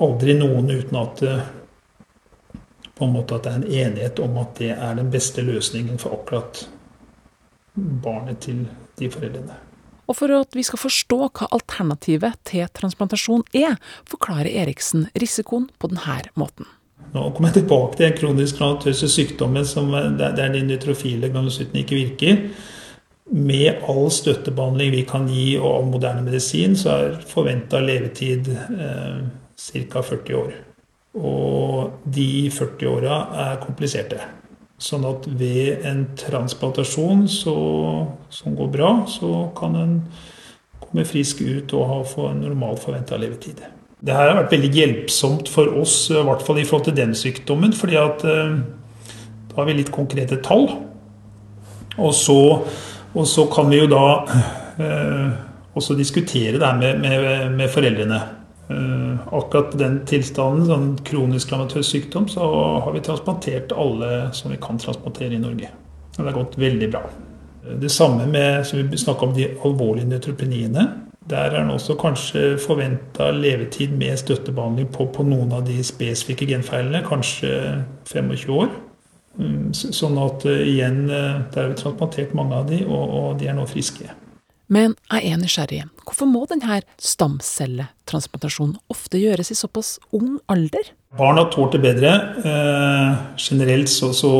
aldri 0.00 0.34
noen 0.38 0.70
uten 0.72 0.96
at 1.00 1.24
en 3.00 3.12
måte 3.14 3.36
at 3.36 3.46
det 3.46 3.52
er 3.52 3.60
en 3.60 3.72
enighet 3.84 4.20
om 4.20 4.34
at 4.40 4.58
det 4.60 4.74
er 4.74 4.96
den 4.98 5.10
beste 5.12 5.44
løsningen 5.44 6.00
for 6.00 6.18
akkurat 6.18 6.66
barnet 7.76 8.42
til 8.44 8.66
de 9.00 9.08
foreldrene. 9.12 9.56
Og 10.10 10.18
for 10.18 10.32
at 10.34 10.56
vi 10.58 10.64
skal 10.66 10.80
forstå 10.82 11.20
hva 11.28 11.48
alternativet 11.54 12.36
til 12.48 12.66
transplantasjon 12.76 13.44
er, 13.56 13.78
forklarer 14.10 14.50
Eriksen 14.64 15.06
risikoen 15.14 15.68
på 15.78 15.88
denne 15.92 16.18
måten. 16.40 16.66
Nå 17.10 17.24
kommer 17.34 17.50
jeg 17.50 17.62
tilbake 17.62 17.96
til 17.96 18.06
den 18.06 18.18
kronisk 18.18 18.60
granatøse 18.60 19.08
sykdommen 19.10 19.66
som 19.66 19.90
der 20.18 20.52
de 20.54 20.62
neutrofile 20.62 21.30
granulocytene 21.32 21.82
ikke 21.82 21.98
virker. 21.98 22.42
Med 23.30 23.84
all 23.90 24.10
støttebehandling 24.14 24.90
vi 24.94 25.04
kan 25.06 25.28
gi 25.30 25.52
og 25.58 25.68
all 25.70 25.88
moderne 25.90 26.22
medisin, 26.26 26.76
så 26.78 26.96
er 26.96 27.20
forventa 27.30 27.78
levetid 27.82 28.50
eh, 28.50 29.20
ca. 29.54 30.02
40 30.02 30.36
år. 30.38 30.52
Og 31.18 32.06
de 32.06 32.50
40 32.54 32.90
åra 32.90 33.20
er 33.46 33.60
kompliserte. 33.62 34.20
Sånn 34.80 35.04
at 35.04 35.26
ved 35.26 35.84
en 35.86 36.06
transplantasjon 36.18 37.26
så, 37.28 37.56
som 38.32 38.56
går 38.56 38.70
bra, 38.72 38.92
så 39.10 39.50
kan 39.58 39.76
en 39.76 39.96
komme 40.80 41.04
frisk 41.06 41.42
ut 41.44 41.74
og 41.76 42.06
få 42.10 42.30
en 42.30 42.42
normalt 42.46 42.82
forventa 42.82 43.18
levetid. 43.20 43.60
Det 44.00 44.14
her 44.16 44.30
har 44.30 44.38
vært 44.38 44.54
veldig 44.54 44.70
hjelpsomt 44.72 45.50
for 45.52 45.68
oss, 45.76 46.06
i 46.08 46.22
hvert 46.24 46.44
fall 46.44 46.60
i 46.60 46.64
forhold 46.64 46.86
til 46.88 46.96
den 46.96 47.12
sykdommen. 47.16 47.74
fordi 47.76 47.98
at 48.00 48.24
eh, 48.24 48.54
da 49.50 49.58
har 49.58 49.68
vi 49.68 49.76
litt 49.76 49.92
konkrete 49.92 50.40
tall. 50.44 50.68
Og 51.98 52.14
så, 52.14 52.40
og 53.12 53.26
så 53.28 53.46
kan 53.52 53.68
vi 53.68 53.82
jo 53.82 53.90
da 53.90 54.04
eh, 54.80 55.26
også 55.76 55.98
diskutere 55.98 56.58
det 56.58 56.66
her 56.66 56.78
med, 56.78 57.02
med, 57.02 57.50
med 57.58 57.68
foreldrene. 57.68 58.20
Eh, 58.70 59.34
akkurat 59.34 59.74
den 59.78 60.00
tilstanden, 60.06 60.64
sånn 60.68 60.90
kronisk 61.04 61.52
lamatøs 61.52 61.90
sykdom, 61.90 62.28
så 62.30 62.46
har 62.84 62.94
vi 62.94 63.02
transplantert 63.04 63.74
alle 63.76 64.30
som 64.36 64.52
vi 64.54 64.60
kan 64.62 64.78
transplantere 64.80 65.34
i 65.36 65.42
Norge. 65.42 65.72
Og 66.14 66.22
det 66.22 66.28
har 66.30 66.38
gått 66.38 66.58
veldig 66.60 66.90
bra. 66.92 67.04
Det 67.80 67.90
samme 67.92 68.24
med 68.30 68.64
som 68.66 68.80
vi 68.80 68.98
snakka 68.98 69.26
om 69.26 69.34
de 69.36 69.50
alvorlige 69.66 70.08
neutropeniene. 70.08 70.86
Der 71.28 71.52
er 71.52 71.64
det 71.66 71.74
også 71.74 71.94
kanskje 72.00 72.56
forventa 72.58 73.30
levetid 73.30 73.92
med 73.92 74.16
støttebehandling 74.16 74.88
på, 74.92 75.04
på, 75.12 75.24
noen 75.28 75.52
av 75.52 75.66
de 75.68 75.82
spesifikke 75.84 76.48
genfeilene, 76.48 77.02
kanskje 77.06 77.50
25 78.08 78.54
år. 78.56 78.72
Mm, 79.40 79.68
sånn 79.76 80.16
at 80.18 80.46
eh, 80.48 80.64
igjen, 80.72 81.04
eh, 81.12 81.44
der 81.52 81.62
har 81.62 81.70
vi 81.70 81.78
transplantert 81.78 82.32
mange 82.34 82.56
av 82.56 82.66
de, 82.72 82.80
og, 82.88 83.14
og 83.20 83.38
de 83.40 83.50
er 83.50 83.56
nå 83.56 83.68
friske. 83.68 84.08
Men 84.70 84.94
jeg 85.10 85.32
er 85.32 85.38
nysgjerrig. 85.38 85.84
Hvorfor 86.06 86.28
må 86.30 86.44
denne 86.50 86.80
stamcelletransplantasjonen 87.02 88.76
ofte 88.90 89.18
gjøres 89.18 89.50
i 89.50 89.58
såpass 89.58 89.96
ung 90.16 90.38
alder? 90.50 90.92
Barna 91.18 91.48
tålt 91.50 91.74
det 91.74 91.82
bedre. 91.82 92.12
Eh, 92.46 93.16
generelt 93.38 93.90
så, 93.90 94.12
så 94.14 94.32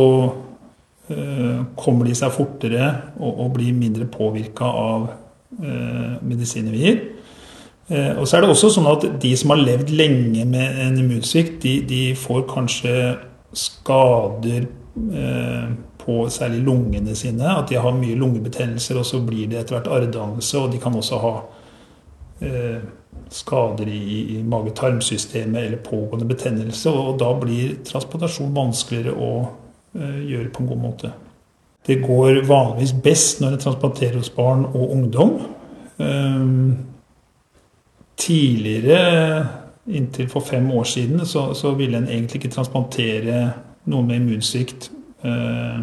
eh, 1.10 1.64
kommer 1.78 2.06
de 2.06 2.14
seg 2.18 2.34
fortere 2.34 2.92
og, 3.18 3.30
og 3.30 3.56
blir 3.58 3.74
mindre 3.74 4.06
påvirka 4.10 4.70
av 4.70 5.10
medisiner 5.58 6.70
vi 6.72 6.84
gir. 6.84 7.00
Eh, 7.90 8.18
og 8.18 8.28
så 8.28 8.36
er 8.36 8.44
det 8.44 8.52
også 8.52 8.70
sånn 8.70 8.88
at 8.90 9.06
de 9.22 9.32
som 9.38 9.50
har 9.50 9.62
levd 9.64 9.90
lenge 9.98 10.44
med 10.46 10.82
en 10.84 10.98
immunsvikt, 11.00 11.58
de, 11.64 11.80
de 11.90 12.02
får 12.18 12.44
kanskje 12.52 12.92
skader 13.56 14.68
eh, 15.10 15.72
på 16.00 16.20
særlig 16.30 16.62
lungene 16.68 17.16
sine. 17.18 17.48
At 17.50 17.70
de 17.70 17.80
har 17.82 17.96
mye 17.96 18.18
lungebetennelser, 18.18 19.00
og 19.00 19.08
så 19.08 19.22
blir 19.26 19.50
det 19.50 19.58
etter 19.60 19.78
hvert 19.78 19.90
arrdannelse. 19.90 20.62
Og 20.62 20.70
de 20.70 20.78
kan 20.82 20.94
også 20.96 21.18
ha 21.24 21.34
eh, 22.46 22.86
skader 23.34 23.90
i, 23.90 24.04
i 24.36 24.44
mage-tarmsystemet 24.46 25.64
eller 25.64 25.82
pågående 25.82 26.30
betennelse. 26.30 26.94
Og 26.94 27.18
da 27.18 27.32
blir 27.42 27.80
transplantasjon 27.90 28.54
vanskeligere 28.54 29.16
å 29.18 29.32
eh, 29.98 30.22
gjøre 30.30 30.54
på 30.54 30.62
en 30.62 30.70
god 30.70 30.82
måte. 30.86 31.12
Det 31.86 32.02
går 32.02 32.42
vanligvis 32.46 32.92
best 33.02 33.40
når 33.40 33.56
en 33.56 33.64
transplanterer 33.64 34.18
hos 34.20 34.30
barn 34.30 34.64
og 34.64 34.90
ungdom. 34.92 35.40
Eh, 36.00 36.46
tidligere, 38.20 39.46
inntil 39.88 40.28
for 40.28 40.40
fem 40.40 40.70
år 40.70 40.84
siden, 40.84 41.26
så, 41.26 41.54
så 41.54 41.72
ville 41.74 41.98
en 41.98 42.08
egentlig 42.08 42.42
ikke 42.42 42.54
transplantere 42.54 43.52
noen 43.90 44.10
med 44.10 44.20
immunsvikt 44.20 44.90
eh, 45.24 45.80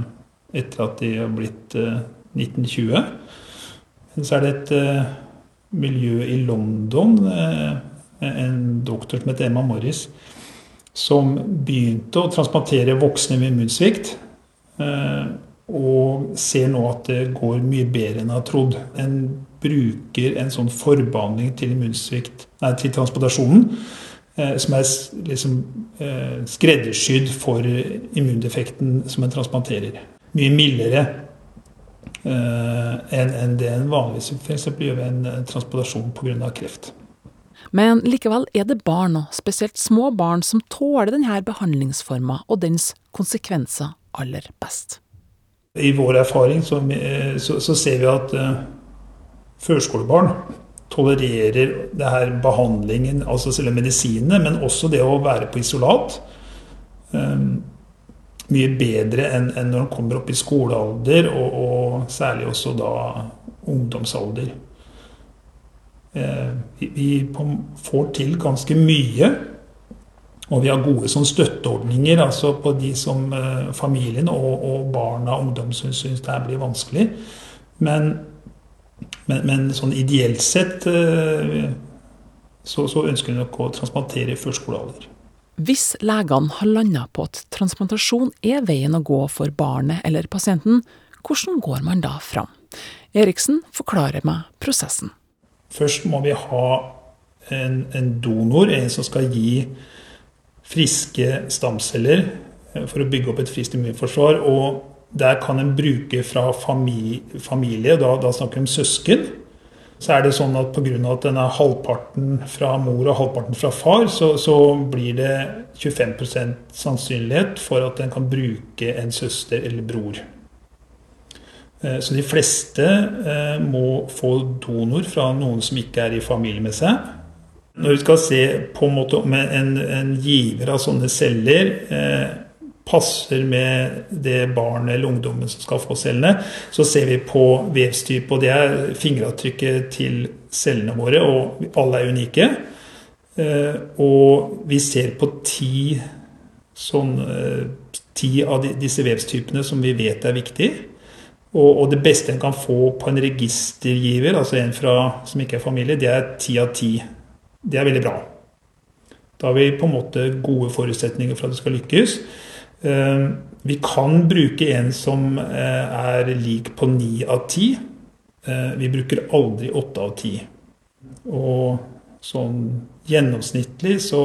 etter 0.58 0.84
at 0.86 1.00
de 1.02 1.14
har 1.18 1.32
blitt 1.34 1.76
1920. 1.76 2.94
Eh, 2.94 3.04
Men 4.16 4.26
så 4.26 4.38
er 4.38 4.46
det 4.46 4.54
et 4.54 4.72
eh, 4.78 5.10
miljø 5.78 6.24
i 6.24 6.38
London, 6.46 7.18
en 8.22 8.62
doktor 8.86 9.20
som 9.20 9.30
heter 9.30 9.46
Emma 9.46 9.62
Morris, 9.62 10.08
som 10.98 11.36
begynte 11.68 12.24
å 12.24 12.32
transplantere 12.34 12.96
voksne 12.98 13.38
med 13.38 13.52
immunsvikt. 13.52 14.16
Og 15.68 16.34
ser 16.40 16.70
nå 16.72 16.84
at 16.90 17.10
det 17.10 17.34
går 17.36 17.64
mye 17.66 17.88
bedre 17.92 18.22
enn 18.22 18.32
jeg 18.32 18.38
har 18.38 18.46
trodd. 18.48 18.78
En 19.00 19.16
bruker 19.64 20.38
en 20.40 20.52
sånn 20.54 20.70
forbehandling 20.72 21.56
til 21.60 21.74
immunsvikt, 21.74 22.46
nei, 22.64 22.76
til 22.80 22.94
transplantasjonen 22.96 23.66
som 24.38 24.76
er 24.78 24.84
liksom 25.26 25.54
skreddersydd 26.46 27.32
for 27.34 27.66
immundefekten 27.66 29.00
som 29.10 29.26
en 29.26 29.32
transplanterer 29.34 29.96
mye 30.38 30.54
mildere 30.54 31.04
eh, 32.28 33.18
enn 33.18 33.58
det 33.60 33.72
en 33.72 33.90
vanligvis 33.92 34.34
f.eks. 34.38 34.70
gjør 34.76 35.00
ved 35.00 35.06
en 35.08 35.26
eh, 35.26 35.44
transplantasjon 35.50 36.14
pga. 36.18 36.52
kreft. 36.56 36.92
Men 37.76 38.00
likevel 38.06 38.46
er 38.56 38.68
det 38.70 38.84
barn, 38.88 39.18
og 39.18 39.34
spesielt 39.36 39.78
små 39.78 40.12
barn, 40.16 40.44
som 40.44 40.62
tåler 40.72 41.12
denne 41.12 41.42
behandlingsforma 41.44 42.44
og 42.48 42.62
dens 42.64 42.94
konsekvenser 43.12 43.96
aller 44.18 44.46
best. 44.62 45.02
I 45.80 45.92
vår 45.98 46.22
erfaring 46.24 46.64
så, 46.66 46.82
så, 47.42 47.60
så 47.64 47.76
ser 47.78 48.02
vi 48.02 48.10
at 48.12 48.34
uh, 48.38 48.60
førskolebarn 49.64 50.32
tolererer 50.94 51.74
det 51.98 52.12
her 52.12 52.32
behandlingen, 52.44 53.24
altså 53.28 53.52
selve 53.52 53.74
medisinene, 53.76 54.40
men 54.44 54.62
også 54.64 54.90
det 54.92 55.02
å 55.04 55.18
være 55.24 55.50
på 55.52 55.62
isolat. 55.62 56.20
Um, 57.12 57.58
mye 58.48 58.70
bedre 58.80 59.28
enn, 59.36 59.50
enn 59.60 59.74
når 59.74 59.84
de 59.84 59.92
kommer 59.92 60.22
opp 60.22 60.30
i 60.32 60.38
skolealder, 60.38 61.28
og, 61.34 61.58
og 61.60 62.12
særlig 62.12 62.48
også 62.48 62.74
da 62.80 62.92
ungdomsalder. 63.68 64.54
Eh, 66.18 66.52
vi, 66.80 66.88
vi 66.96 67.10
får 67.84 68.12
til 68.16 68.38
ganske 68.40 68.76
mye. 68.80 69.32
Og 70.48 70.64
vi 70.64 70.70
har 70.72 70.80
gode 70.80 71.10
sånn 71.12 71.28
støtteordninger 71.28 72.22
altså 72.24 72.54
på 72.64 72.72
de 72.80 72.94
som 72.96 73.26
eh, 73.36 73.68
familien 73.76 74.30
og, 74.32 74.64
og 74.64 74.88
barna 74.94 75.36
og 75.36 75.50
ungdom 75.50 75.74
syns, 75.76 76.00
syns 76.06 76.24
det 76.24 76.38
blir 76.46 76.62
vanskelig. 76.62 77.10
Men, 77.84 78.14
men, 79.28 79.44
men, 79.44 79.68
sånn 79.76 79.92
ideelt 79.92 80.42
sett 80.44 80.88
eh, 80.88 81.68
så, 82.64 82.88
så 82.88 83.06
ønsker 83.10 83.34
vi 83.34 83.42
nok 83.42 83.60
å 83.60 83.70
transplantere 83.76 84.34
i 84.34 84.40
førskolealder. 84.40 85.10
Hvis 85.68 85.96
legene 86.06 86.54
har 86.54 86.70
landa 86.70 87.08
på 87.12 87.26
at 87.28 87.42
transplantasjon 87.52 88.30
er 88.46 88.64
veien 88.68 88.96
å 88.96 89.04
gå 89.04 89.24
for 89.34 89.52
barnet 89.58 90.04
eller 90.08 90.30
pasienten, 90.32 90.84
hvordan 91.28 91.60
går 91.66 91.84
man 91.84 92.04
da 92.06 92.20
fram? 92.24 92.48
Eriksen 93.18 93.64
forklarer 93.76 94.24
meg 94.28 94.46
prosessen. 94.64 95.12
Først 95.74 96.06
må 96.08 96.22
vi 96.24 96.36
ha 96.38 96.68
en, 97.52 97.82
en 97.96 98.12
donor, 98.24 98.72
en 98.72 98.92
som 98.92 99.04
skal 99.04 99.28
gi 99.34 99.66
friske 100.68 101.42
stamceller 101.54 102.24
eh, 102.76 102.86
for 102.86 103.04
å 103.04 103.10
bygge 103.10 103.34
opp 103.34 103.42
et 103.44 103.52
friskt 103.52 103.78
immunforsvar. 103.78 104.42
Og 104.46 104.84
der 105.18 105.40
kan 105.44 105.60
en 105.60 105.76
bruke 105.78 106.24
fra 106.28 106.50
familie, 106.52 107.96
da, 108.00 108.16
da 108.22 108.34
snakker 108.36 108.60
vi 108.60 108.66
om 108.66 108.72
søsken 108.72 109.28
så 110.00 110.14
er 110.14 110.28
det 110.28 110.36
sånn 110.38 110.56
at 110.58 110.76
pga. 110.76 110.98
at 111.12 111.26
den 111.26 111.38
er 111.42 111.54
halvparten 111.58 112.42
fra 112.48 112.76
mor 112.78 113.08
og 113.08 113.18
halvparten 113.18 113.58
fra 113.58 113.72
far, 113.74 114.08
så, 114.08 114.36
så 114.38 114.76
blir 114.92 115.18
det 115.18 115.36
25% 115.78 116.74
sannsynlighet 116.74 117.60
for 117.60 117.86
at 117.86 118.00
en 118.02 118.14
kan 118.14 118.30
bruke 118.30 118.94
en 118.94 119.12
søster 119.12 119.64
eller 119.66 119.82
bror. 119.82 120.20
Eh, 121.82 122.00
så 122.00 122.14
de 122.14 122.26
fleste 122.26 122.86
eh, 122.86 123.58
må 123.62 124.08
få 124.10 124.38
donor 124.62 125.06
fra 125.10 125.32
noen 125.34 125.62
som 125.66 125.78
ikke 125.82 126.06
er 126.06 126.18
i 126.18 126.22
familie 126.22 126.62
med 126.62 126.78
seg. 126.78 127.17
Når 127.78 127.94
vi 127.94 128.02
skal 128.02 128.20
se 128.22 128.42
på 128.74 128.88
en 128.88 128.96
måte 128.98 129.20
om 129.20 129.34
en, 129.38 129.72
en 129.78 130.14
giver 130.22 130.72
av 130.74 130.82
sånne 130.82 131.10
celler 131.14 131.74
eh, 131.94 132.30
passer 132.88 133.44
med 133.44 134.04
det 134.10 134.48
barnet 134.56 134.96
eller 134.96 135.08
ungdommen 135.12 135.50
som 135.50 135.62
skal 135.62 135.82
få 135.84 135.96
cellene, 136.00 136.38
så 136.72 136.86
ser 136.88 137.06
vi 137.10 137.20
på 137.22 137.44
vevstype. 137.76 138.34
Og 138.34 138.42
det 138.42 138.52
er 138.54 138.76
fingeravtrykket 138.98 139.90
til 139.94 140.28
cellene 140.54 140.96
våre, 140.98 141.22
og 141.22 141.78
alle 141.78 142.02
er 142.02 142.14
unike. 142.14 142.50
Eh, 143.38 143.76
og 144.02 144.64
vi 144.70 144.80
ser 144.82 145.14
på 145.20 145.32
ti, 145.46 145.98
sånn, 146.78 147.18
eh, 147.22 148.00
ti 148.18 148.32
av 148.44 148.66
disse 148.80 149.06
vevstypene 149.06 149.64
som 149.66 149.84
vi 149.84 149.94
vet 149.98 150.26
er 150.26 150.38
viktige. 150.38 150.86
Og, 151.58 151.88
det 151.90 152.04
beste 152.04 152.34
en 152.34 152.42
kan 152.42 152.54
få 152.54 152.92
på 153.00 153.10
en 153.10 153.22
registergiver, 153.24 154.36
altså 154.38 154.60
en 154.60 154.74
fra, 154.76 155.24
som 155.26 155.42
ikke 155.42 155.58
er 155.58 155.64
familie, 155.64 155.96
det 155.98 156.10
er 156.12 156.26
ti 156.38 156.58
av 156.62 156.74
ti. 156.76 156.92
Det 157.68 157.80
er 157.80 157.88
veldig 157.88 158.04
bra. 158.06 158.18
Da 159.38 159.50
har 159.50 159.58
vi 159.58 159.72
på 159.78 159.86
en 159.86 159.94
måte 159.94 160.24
gode 160.44 160.72
forutsetninger 160.74 161.36
for 161.36 161.48
at 161.48 161.54
det 161.54 161.60
skal 161.60 161.76
lykkes. 161.78 162.18
Eh, 162.82 163.28
vi 163.68 163.80
kan 163.84 164.24
bruke 164.30 164.70
en 164.74 164.92
som 164.96 165.38
eh, 165.42 165.98
er 166.00 166.32
lik 166.40 166.74
på 166.78 166.90
ni 166.90 167.26
av 167.26 167.46
ti. 167.52 167.74
Eh, 168.48 168.72
vi 168.80 168.90
bruker 168.94 169.28
aldri 169.36 169.70
åtte 169.70 170.04
av 170.04 170.14
ti. 170.18 170.34
Og 171.28 171.78
sånn 172.24 172.62
gjennomsnittlig 173.08 173.98
så 174.08 174.22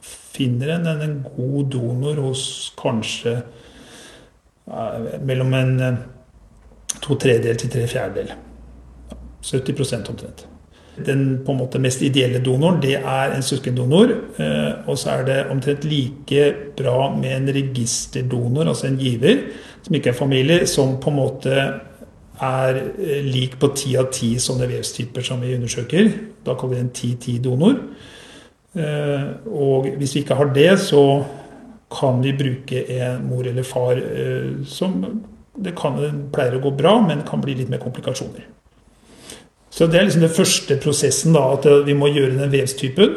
finner 0.00 0.76
en 0.76 0.86
en 0.88 1.16
god 1.24 1.72
donor 1.74 2.20
hos 2.28 2.42
kanskje 2.78 3.40
mellom 5.26 5.54
en 5.56 5.72
to 7.02 7.16
tredjedel 7.18 7.58
til 7.58 7.72
tre 7.72 7.86
fjerdedel. 7.90 8.30
70% 9.42 10.12
omtrent. 10.12 10.46
Den 11.06 11.40
på 11.44 11.52
en 11.52 11.60
måte 11.60 11.80
mest 11.82 12.02
ideelle 12.02 12.40
donoren 12.44 12.80
det 12.82 12.96
er 12.98 13.34
en 13.34 13.44
søskendonor. 13.44 14.14
Og 14.86 14.98
så 14.98 15.10
er 15.16 15.26
det 15.28 15.38
omtrent 15.52 15.84
like 15.88 16.48
bra 16.78 17.10
med 17.14 17.36
en 17.36 17.54
registerdonor, 17.54 18.68
altså 18.68 18.88
en 18.88 18.98
giver, 19.00 19.44
som 19.82 19.94
ikke 19.94 20.10
er 20.12 20.18
familie, 20.18 20.66
som 20.66 20.96
på 21.00 21.10
en 21.10 21.20
måte 21.20 21.54
er 22.38 22.82
lik 23.24 23.56
på 23.58 23.72
ti 23.74 23.96
av 23.98 24.12
ti 24.14 24.34
sånne 24.38 24.68
vevstyper 24.70 25.24
som 25.26 25.40
vi 25.42 25.56
undersøker. 25.56 26.12
Da 26.46 26.54
kaller 26.54 26.76
vi 26.76 26.78
det 26.78 26.86
en 26.86 26.94
10-10-donor. 27.18 27.80
Og 29.48 29.88
hvis 29.98 30.14
vi 30.14 30.22
ikke 30.22 30.38
har 30.38 30.52
det, 30.54 30.70
så 30.82 31.02
kan 31.90 32.22
vi 32.22 32.36
bruke 32.36 32.84
en 32.98 33.24
mor 33.26 33.46
eller 33.48 33.66
far 33.66 33.98
som 34.68 35.00
det, 35.58 35.72
kan, 35.78 35.98
pleier 36.34 36.58
å 36.58 36.62
gå 36.62 36.70
bra, 36.78 36.98
men 37.02 37.24
kan 37.26 37.42
bli 37.42 37.56
litt 37.58 37.72
mer 37.72 37.82
komplikasjoner. 37.82 38.46
Så 39.70 39.86
det 39.86 39.98
er 39.98 40.06
liksom 40.06 40.24
den 40.24 40.34
første 40.34 40.78
prosessen, 40.82 41.34
da, 41.36 41.44
at 41.54 41.66
vi 41.86 41.96
må 41.96 42.10
gjøre 42.12 42.38
den 42.38 42.52
vevstypen. 42.52 43.16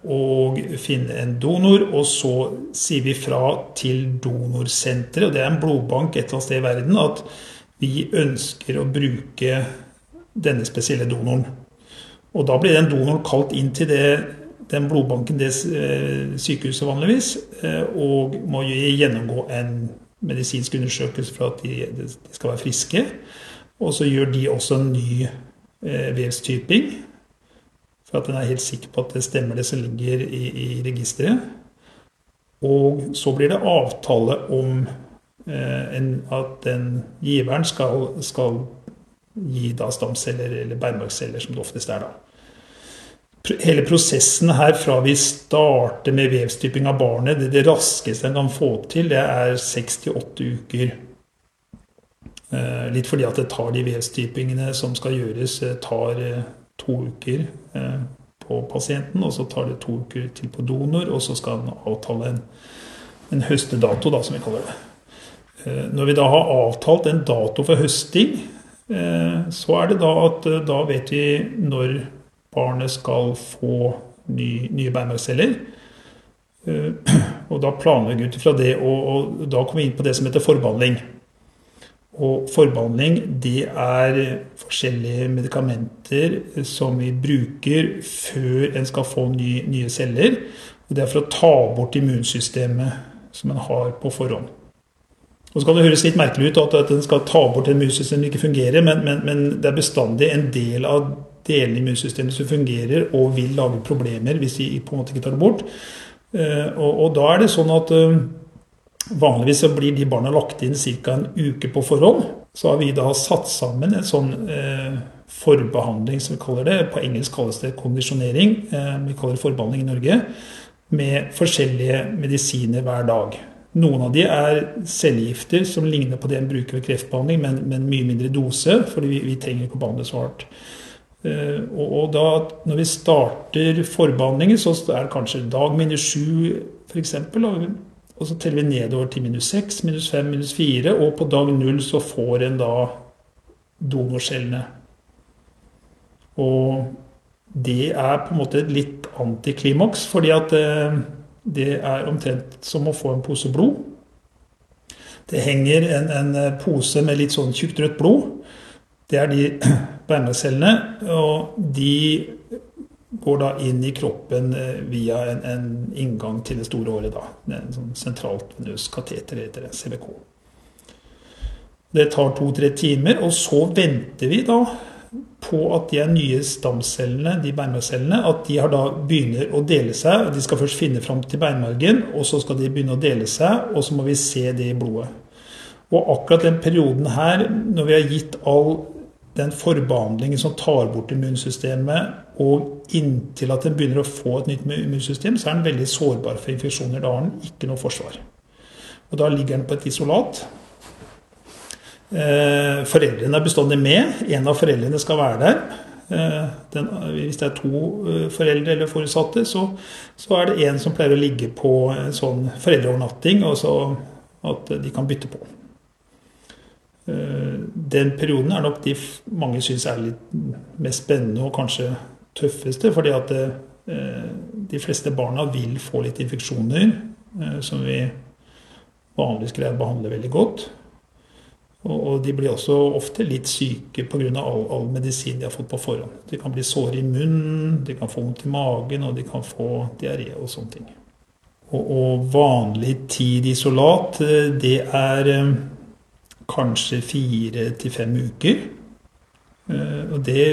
Og 0.00 0.56
finne 0.80 1.18
en 1.20 1.34
donor, 1.42 1.84
og 1.92 2.06
så 2.08 2.34
sier 2.76 3.04
vi 3.04 3.12
fra 3.12 3.42
til 3.76 4.06
donorsenteret, 4.24 5.26
og 5.28 5.34
det 5.34 5.42
er 5.42 5.50
en 5.50 5.60
blodbank 5.60 6.16
et 6.16 6.24
eller 6.24 6.38
annet 6.38 6.46
sted 6.46 6.56
i 6.56 6.64
verden, 6.64 6.96
at 6.96 7.20
vi 7.80 8.06
ønsker 8.08 8.78
å 8.80 8.88
bruke 8.88 9.58
denne 10.32 10.64
spesielle 10.64 11.08
donoren. 11.10 11.44
Og 12.32 12.46
da 12.48 12.56
blir 12.62 12.78
den 12.78 12.88
donoren 12.88 13.20
kalt 13.26 13.52
inn 13.56 13.72
til 13.76 13.90
det, 13.90 14.06
den 14.70 14.88
blodbanken, 14.88 15.38
det 15.40 15.50
eh, 15.68 16.36
sykehuset 16.38 16.88
vanligvis, 16.88 17.30
eh, 17.60 17.82
og 17.98 18.36
må 18.48 18.62
gjennomgå 18.70 19.48
en 19.52 19.90
medisinsk 20.20 20.74
undersøkelse 20.78 21.34
for 21.34 21.50
at 21.50 21.64
de, 21.64 21.86
de 21.96 22.08
skal 22.32 22.52
være 22.52 22.62
friske. 22.62 23.04
Og 23.80 23.94
så 23.96 24.06
gjør 24.08 24.32
de 24.32 24.50
også 24.50 24.78
en 24.78 24.92
ny 24.92 25.26
vevstyping. 25.80 26.90
For 28.08 28.20
at 28.20 28.28
en 28.28 28.38
er 28.40 28.48
helt 28.50 28.64
sikker 28.64 28.90
på 28.92 29.04
at 29.04 29.14
det 29.14 29.24
stemmer, 29.24 29.56
det 29.56 29.66
som 29.66 29.82
ligger 29.82 30.24
i, 30.26 30.42
i 30.64 30.82
registeret. 30.84 31.40
Og 32.62 33.14
så 33.16 33.32
blir 33.36 33.48
det 33.48 33.60
avtale 33.64 34.36
om 34.52 34.82
eh, 35.46 35.96
en, 35.96 36.10
at 36.32 36.58
den 36.64 37.04
giveren 37.24 37.64
skal, 37.64 38.10
skal 38.20 38.64
gi 39.34 39.70
da 39.78 39.88
stamceller 39.94 40.60
eller 40.64 40.76
bærmarksceller, 40.76 41.40
som 41.40 41.54
det 41.54 41.64
oftest 41.64 41.88
er 41.88 42.04
da 42.04 42.10
hele 43.48 43.82
prosessen 43.82 44.50
her 44.50 44.74
fra 44.76 45.00
vi 45.00 45.14
starter 45.16 46.12
med 46.12 46.30
vevstyping 46.32 46.86
av 46.86 46.98
barnet, 46.98 47.40
det, 47.40 47.50
det 47.54 47.64
raskeste 47.66 48.28
en 48.28 48.36
kan 48.36 48.50
få 48.52 48.72
til, 48.90 49.08
det 49.12 49.20
er 49.20 49.56
6-8 49.56 50.50
uker. 50.54 50.92
Eh, 52.50 52.86
litt 52.94 53.06
fordi 53.06 53.26
at 53.28 53.38
det 53.38 53.48
tar 53.52 53.70
de 53.74 53.84
vevstypingene 53.86 54.72
som 54.74 54.94
skal 54.98 55.14
gjøres, 55.14 55.60
eh, 55.62 55.76
tar 55.82 56.18
eh, 56.18 56.42
to 56.80 56.96
uker 57.06 57.44
på 58.40 58.60
pasienten. 58.70 59.22
Og 59.22 59.32
så 59.36 59.44
tar 59.50 59.68
det 59.68 59.80
to 59.84 60.00
uker 60.00 60.30
til 60.34 60.48
på 60.50 60.64
donor, 60.66 61.10
og 61.12 61.22
så 61.22 61.36
skal 61.38 61.60
en 61.60 61.74
avtale 61.86 62.32
en, 62.32 62.40
en 63.30 63.44
høstedato, 63.46 64.10
da, 64.10 64.22
som 64.22 64.34
vi 64.34 64.42
kaller 64.42 64.64
det. 64.66 64.78
Når 65.92 66.08
vi 66.08 66.14
da 66.16 66.24
har 66.24 66.48
avtalt 66.54 67.06
en 67.06 67.20
dato 67.28 67.62
for 67.62 67.76
høsting, 67.76 68.32
så 68.88 69.74
er 69.76 69.90
det 69.90 69.98
da 70.00 70.08
at 70.24 70.48
da 70.66 70.78
vet 70.88 71.12
vi 71.12 71.24
når 71.60 71.98
barnet 72.54 72.90
skal 72.90 73.34
få 73.36 73.92
ny, 74.32 74.68
nye 74.72 74.90
beinmargceller. 74.94 75.54
Eh, 76.66 76.92
og 77.52 77.62
da 77.62 77.72
planlegger 77.80 78.24
vi 78.24 78.28
ut 78.28 78.36
ifra 78.36 78.54
det, 78.56 78.74
og, 78.76 79.08
og, 79.12 79.40
da 79.46 79.64
kommer 79.64 79.82
vi 79.82 79.88
inn 79.88 79.96
på 79.98 80.06
det 80.06 80.16
som 80.16 80.28
heter 80.28 80.44
forbehandling. 80.44 80.98
Og 82.20 82.50
forbehandling 82.52 83.16
det 83.42 83.64
er 83.68 84.18
forskjellige 84.60 85.28
medikamenter 85.32 86.36
som 86.68 86.98
vi 87.00 87.12
bruker 87.16 87.94
før 88.04 88.76
en 88.76 88.88
skal 88.88 89.06
få 89.08 89.30
nye, 89.32 89.64
nye 89.70 89.88
celler. 89.92 90.36
Og 90.88 90.96
det 90.96 91.04
er 91.04 91.12
for 91.12 91.22
å 91.22 91.30
ta 91.32 91.54
bort 91.76 91.96
immunsystemet 91.96 93.32
som 93.32 93.54
en 93.54 93.62
har 93.62 93.94
på 94.02 94.12
forhånd. 94.12 94.50
Og 95.50 95.56
så 95.58 95.66
kan 95.66 95.78
det 95.78 95.86
høres 95.88 96.04
litt 96.06 96.18
merkelig 96.18 96.52
ut 96.52 96.60
at 96.62 96.92
en 96.94 97.02
skal 97.02 97.24
ta 97.26 97.40
bort 97.50 97.66
et 97.66 97.74
immunsystem 97.74 98.20
som 98.20 98.26
ikke 98.28 98.42
fungerer, 98.44 98.84
men, 98.86 99.00
men, 99.06 99.24
men 99.26 99.40
det 99.58 99.70
er 99.70 99.78
bestandig 99.78 100.28
en 100.30 100.46
del 100.54 100.86
av 100.86 101.08
delene 101.48 101.80
i 101.80 101.82
immunsystemet 101.82 102.34
som 102.36 102.46
fungerer 102.46 103.08
og 103.16 103.32
vil 103.38 103.56
lage 103.56 103.80
problemer 103.86 104.38
hvis 104.38 104.58
vi 104.60 104.68
på 104.84 104.94
en 104.94 105.02
måte 105.02 105.14
ikke 105.14 105.24
tar 105.24 105.34
det 105.34 105.42
bort. 105.42 105.64
Eh, 106.36 106.68
og, 106.76 107.00
og 107.06 107.16
da 107.16 107.32
er 107.32 107.42
det 107.42 107.50
sånn 107.50 107.72
at 107.74 107.90
eh, 107.96 108.20
vanligvis 109.08 109.58
så 109.64 109.68
blir 109.74 109.96
de 109.96 110.06
barna 110.06 110.30
lagt 110.30 110.62
inn 110.62 110.74
ca. 110.74 111.12
en 111.12 111.28
uke 111.36 111.68
på 111.68 111.82
forhånd. 111.82 112.24
Så 112.54 112.68
har 112.68 112.78
vi 112.78 112.92
da 112.92 113.12
satt 113.14 113.48
sammen 113.48 113.94
en 113.94 114.06
sånn 114.06 114.32
eh, 114.50 114.98
forbehandling, 115.30 116.20
som 116.20 116.34
vi 116.34 116.42
kaller 116.42 116.66
det. 116.66 116.78
På 116.94 117.02
engelsk 117.02 117.34
kalles 117.34 117.60
det 117.62 117.76
kondisjonering. 117.78 118.56
Eh, 118.70 118.96
vi 119.06 119.14
kaller 119.14 119.38
det 119.38 119.44
forbehandling 119.44 119.84
i 119.84 119.92
Norge. 119.92 120.18
Med 120.90 121.30
forskjellige 121.36 122.02
medisiner 122.18 122.82
hver 122.82 123.06
dag. 123.06 123.38
Noen 123.78 124.02
av 124.08 124.14
de 124.14 124.24
er 124.26 124.64
cellegifter 124.90 125.62
som 125.68 125.86
ligner 125.86 126.18
på 126.18 126.26
det 126.30 126.40
en 126.40 126.48
bruker 126.50 126.80
ved 126.80 126.88
kreftbehandling, 126.88 127.38
men, 127.44 127.60
men 127.70 127.86
mye 127.86 128.08
mindre 128.08 128.30
dose, 128.34 128.80
fordi 128.90 129.12
vi, 129.12 129.20
vi 129.28 129.36
trenger 129.38 129.68
ikke 129.68 129.78
å 129.78 129.84
behandle 129.84 130.06
så 130.08 130.24
hardt. 130.24 130.48
Eh, 131.22 131.60
og 131.78 132.10
da, 132.16 132.26
når 132.66 132.80
vi 132.80 132.88
starter 132.88 133.80
forbehandlingen, 133.86 134.58
så 134.58 134.74
er 134.88 135.04
det 135.04 135.14
kanskje 135.14 135.44
dag 135.52 135.78
minus 135.78 136.08
sju 136.10 136.50
f.eks. 136.90 137.14
Og 138.20 138.28
så 138.28 138.36
teller 138.36 138.62
vi 138.62 138.76
nedover 138.76 139.08
til 139.08 139.24
minus 139.24 139.48
6, 139.54 139.84
minus 139.88 140.10
5, 140.12 140.24
minus 140.24 140.52
4, 140.54 140.94
Og 140.94 141.14
på 141.18 141.24
dag 141.24 141.52
0 141.52 141.82
så 141.82 142.00
får 142.00 142.44
en 142.44 142.58
da 142.60 142.72
donorcellene. 143.80 144.64
Og 146.36 146.84
det 147.64 147.90
er 147.90 148.18
på 148.26 148.34
en 148.34 148.38
måte 148.38 148.60
et 148.60 148.72
litt 148.72 149.08
antiklimaks, 149.20 150.04
fordi 150.06 150.30
at 150.30 150.52
eh, 150.52 151.00
det 151.44 151.80
er 151.80 152.08
omtrent 152.08 152.60
som 152.64 152.88
å 152.88 152.94
få 152.94 153.14
en 153.14 153.24
pose 153.24 153.48
blod. 153.52 153.80
Det 155.30 155.40
henger 155.40 155.88
en, 155.96 156.10
en 156.10 156.58
pose 156.60 157.02
med 157.06 157.18
litt 157.18 157.34
sånn 157.34 157.54
tjukt 157.56 157.80
rødt 157.80 157.98
blod. 157.98 158.28
Det 159.10 159.18
er 159.18 159.32
de 159.32 159.48
beinmargcellene, 160.10 160.72
og 161.08 161.56
de 161.56 161.96
går 163.24 163.38
da 163.40 163.50
inn 163.64 163.84
i 163.84 163.92
kroppen 163.96 164.52
eh, 164.56 164.80
via 164.90 165.20
en, 165.32 165.42
en 165.44 165.70
inngang 165.94 166.42
til 166.46 166.60
det 166.60 166.68
store 166.68 166.98
året. 166.98 167.14
da. 167.14 167.56
En 167.58 167.72
sånn 167.74 167.94
sentralt 167.98 168.54
venøs 168.58 168.88
kateter, 168.92 169.42
heter 169.44 169.68
det, 169.68 169.74
CVK. 169.76 170.10
Det 171.90 172.06
tar 172.14 172.32
to-tre 172.38 172.70
timer, 172.78 173.18
og 173.24 173.32
så 173.34 173.64
venter 173.74 174.30
vi 174.30 174.44
da 174.46 174.60
på 175.42 175.62
at 175.74 175.90
de 175.90 176.04
nye 176.12 176.38
stamcellene, 176.46 177.40
de 177.42 177.50
beinmargcellene, 177.56 178.20
at 178.28 178.44
de 178.46 178.60
har 178.62 178.70
da 178.70 178.84
begynner 178.94 179.50
å 179.56 179.64
dele 179.66 179.94
seg. 179.96 180.28
De 180.34 180.42
skal 180.44 180.60
først 180.60 180.78
finne 180.78 181.02
fram 181.02 181.24
til 181.26 181.40
beinmargen, 181.42 182.04
og 182.14 182.28
så 182.28 182.38
skal 182.42 182.60
de 182.60 182.70
begynne 182.70 182.94
å 182.94 183.00
dele 183.00 183.26
seg, 183.30 183.72
og 183.74 183.82
så 183.84 183.96
må 183.98 184.06
vi 184.06 184.14
se 184.18 184.52
det 184.56 184.70
i 184.70 184.78
blodet. 184.78 185.08
Og 185.90 186.12
akkurat 186.14 186.46
den 186.46 186.60
perioden 186.62 187.08
her, 187.10 187.48
når 187.50 187.88
vi 187.88 187.96
har 187.96 188.12
gitt 188.12 188.36
all 188.46 188.76
den 189.36 189.52
forbehandlingen 189.54 190.38
som 190.38 190.56
tar 190.58 190.90
bort 190.94 191.12
immunsystemet, 191.14 192.16
og 192.40 192.94
inntil 192.96 193.52
at 193.52 193.66
den 193.66 193.76
begynner 193.78 194.02
å 194.02 194.08
få 194.08 194.40
et 194.40 194.48
nytt 194.50 194.64
immunsystem, 194.64 195.36
så 195.38 195.50
er 195.50 195.58
den 195.58 195.68
veldig 195.68 195.88
sårbar 195.88 196.40
for 196.40 196.54
infeksjoner. 196.54 197.02
Da 197.02 197.12
har 197.12 197.26
den 197.26 197.50
ikke 197.50 197.68
noe 197.70 197.80
forsvar. 197.80 198.16
Og 199.10 199.20
da 199.20 199.28
ligger 199.28 199.56
den 199.58 199.66
på 199.68 199.76
et 199.76 199.86
isolat. 199.90 200.42
Eh, 202.10 202.80
foreldrene 202.90 203.38
er 203.38 203.44
bestandig 203.44 203.78
med. 203.78 204.24
En 204.34 204.50
av 204.50 204.58
foreldrene 204.58 204.98
skal 205.02 205.20
være 205.20 205.40
der. 205.44 205.60
Eh, 206.10 206.46
den, 206.74 206.90
hvis 207.14 207.38
det 207.38 207.50
er 207.50 207.54
to 207.54 207.84
eh, 208.10 208.26
foreldre 208.34 208.74
eller 208.74 208.90
foresatte, 208.90 209.44
så, 209.46 209.68
så, 210.16 210.34
er 210.40 210.50
det 210.50 210.66
en 210.66 210.80
som 210.82 210.94
pleier 210.96 211.14
å 211.14 211.20
ligge 211.20 211.52
på 211.54 211.74
en 211.94 212.14
sånn 212.14 212.48
foreldreovernatting, 212.58 213.44
og 213.46 213.56
så 213.60 213.74
at 214.50 214.72
de 214.82 214.90
kan 214.94 215.06
bytte 215.06 215.30
på. 215.30 215.44
Eh, 217.08 217.60
den 217.92 218.12
perioden 218.18 218.52
er 218.52 218.64
nok 218.64 218.82
de 218.84 218.94
mange 219.32 219.62
syns 219.64 219.86
er 219.88 220.02
litt 220.02 220.34
mest 220.82 221.06
spennende 221.06 221.46
og 221.46 221.54
kanskje 221.56 221.92
tøffeste. 222.36 222.92
Fordi 222.92 223.14
at 223.14 223.32
eh, 223.36 224.26
de 224.70 224.82
fleste 224.82 225.12
barna 225.16 225.48
vil 225.52 225.78
få 225.82 226.04
litt 226.06 226.20
infeksjoner 226.22 226.84
eh, 226.84 227.56
som 227.64 227.84
vi 227.86 228.02
vanligvis 229.18 229.56
greier 229.56 229.74
å 229.74 229.80
behandle 229.80 230.12
veldig 230.12 230.30
godt. 230.32 230.68
Og 231.90 232.18
de 232.20 232.34
blir 232.36 232.52
også 232.52 232.74
ofte 232.98 233.24
litt 233.24 233.48
syke 233.48 234.04
pga. 234.04 234.28
All, 234.36 234.66
all 234.68 234.88
medisin 234.92 235.38
de 235.40 235.46
har 235.48 235.54
fått 235.54 235.70
på 235.70 235.80
forhånd. 235.80 236.26
De 236.28 236.36
kan 236.38 236.52
bli 236.52 236.64
såre 236.66 236.98
i 237.00 237.04
munnen, 237.06 237.78
de 237.86 237.96
kan 237.96 238.10
få 238.12 238.20
vondt 238.20 238.44
i 238.44 238.52
magen, 238.52 239.06
og 239.08 239.16
de 239.16 239.24
kan 239.24 239.44
få 239.44 239.86
diaré 240.00 240.34
og 240.36 240.50
sånne 240.52 240.74
ting. 240.74 240.90
Og, 241.70 241.80
og 241.80 242.26
vanlig 242.34 242.98
tid 243.08 243.48
isolat, 243.48 244.20
det 244.60 244.76
er 244.84 245.30
kanskje 246.50 247.00
fire 247.04 247.70
til 247.80 247.94
fem 247.94 248.14
uker. 248.26 248.62
Eh, 249.70 250.04
og 250.12 250.24
det 250.26 250.44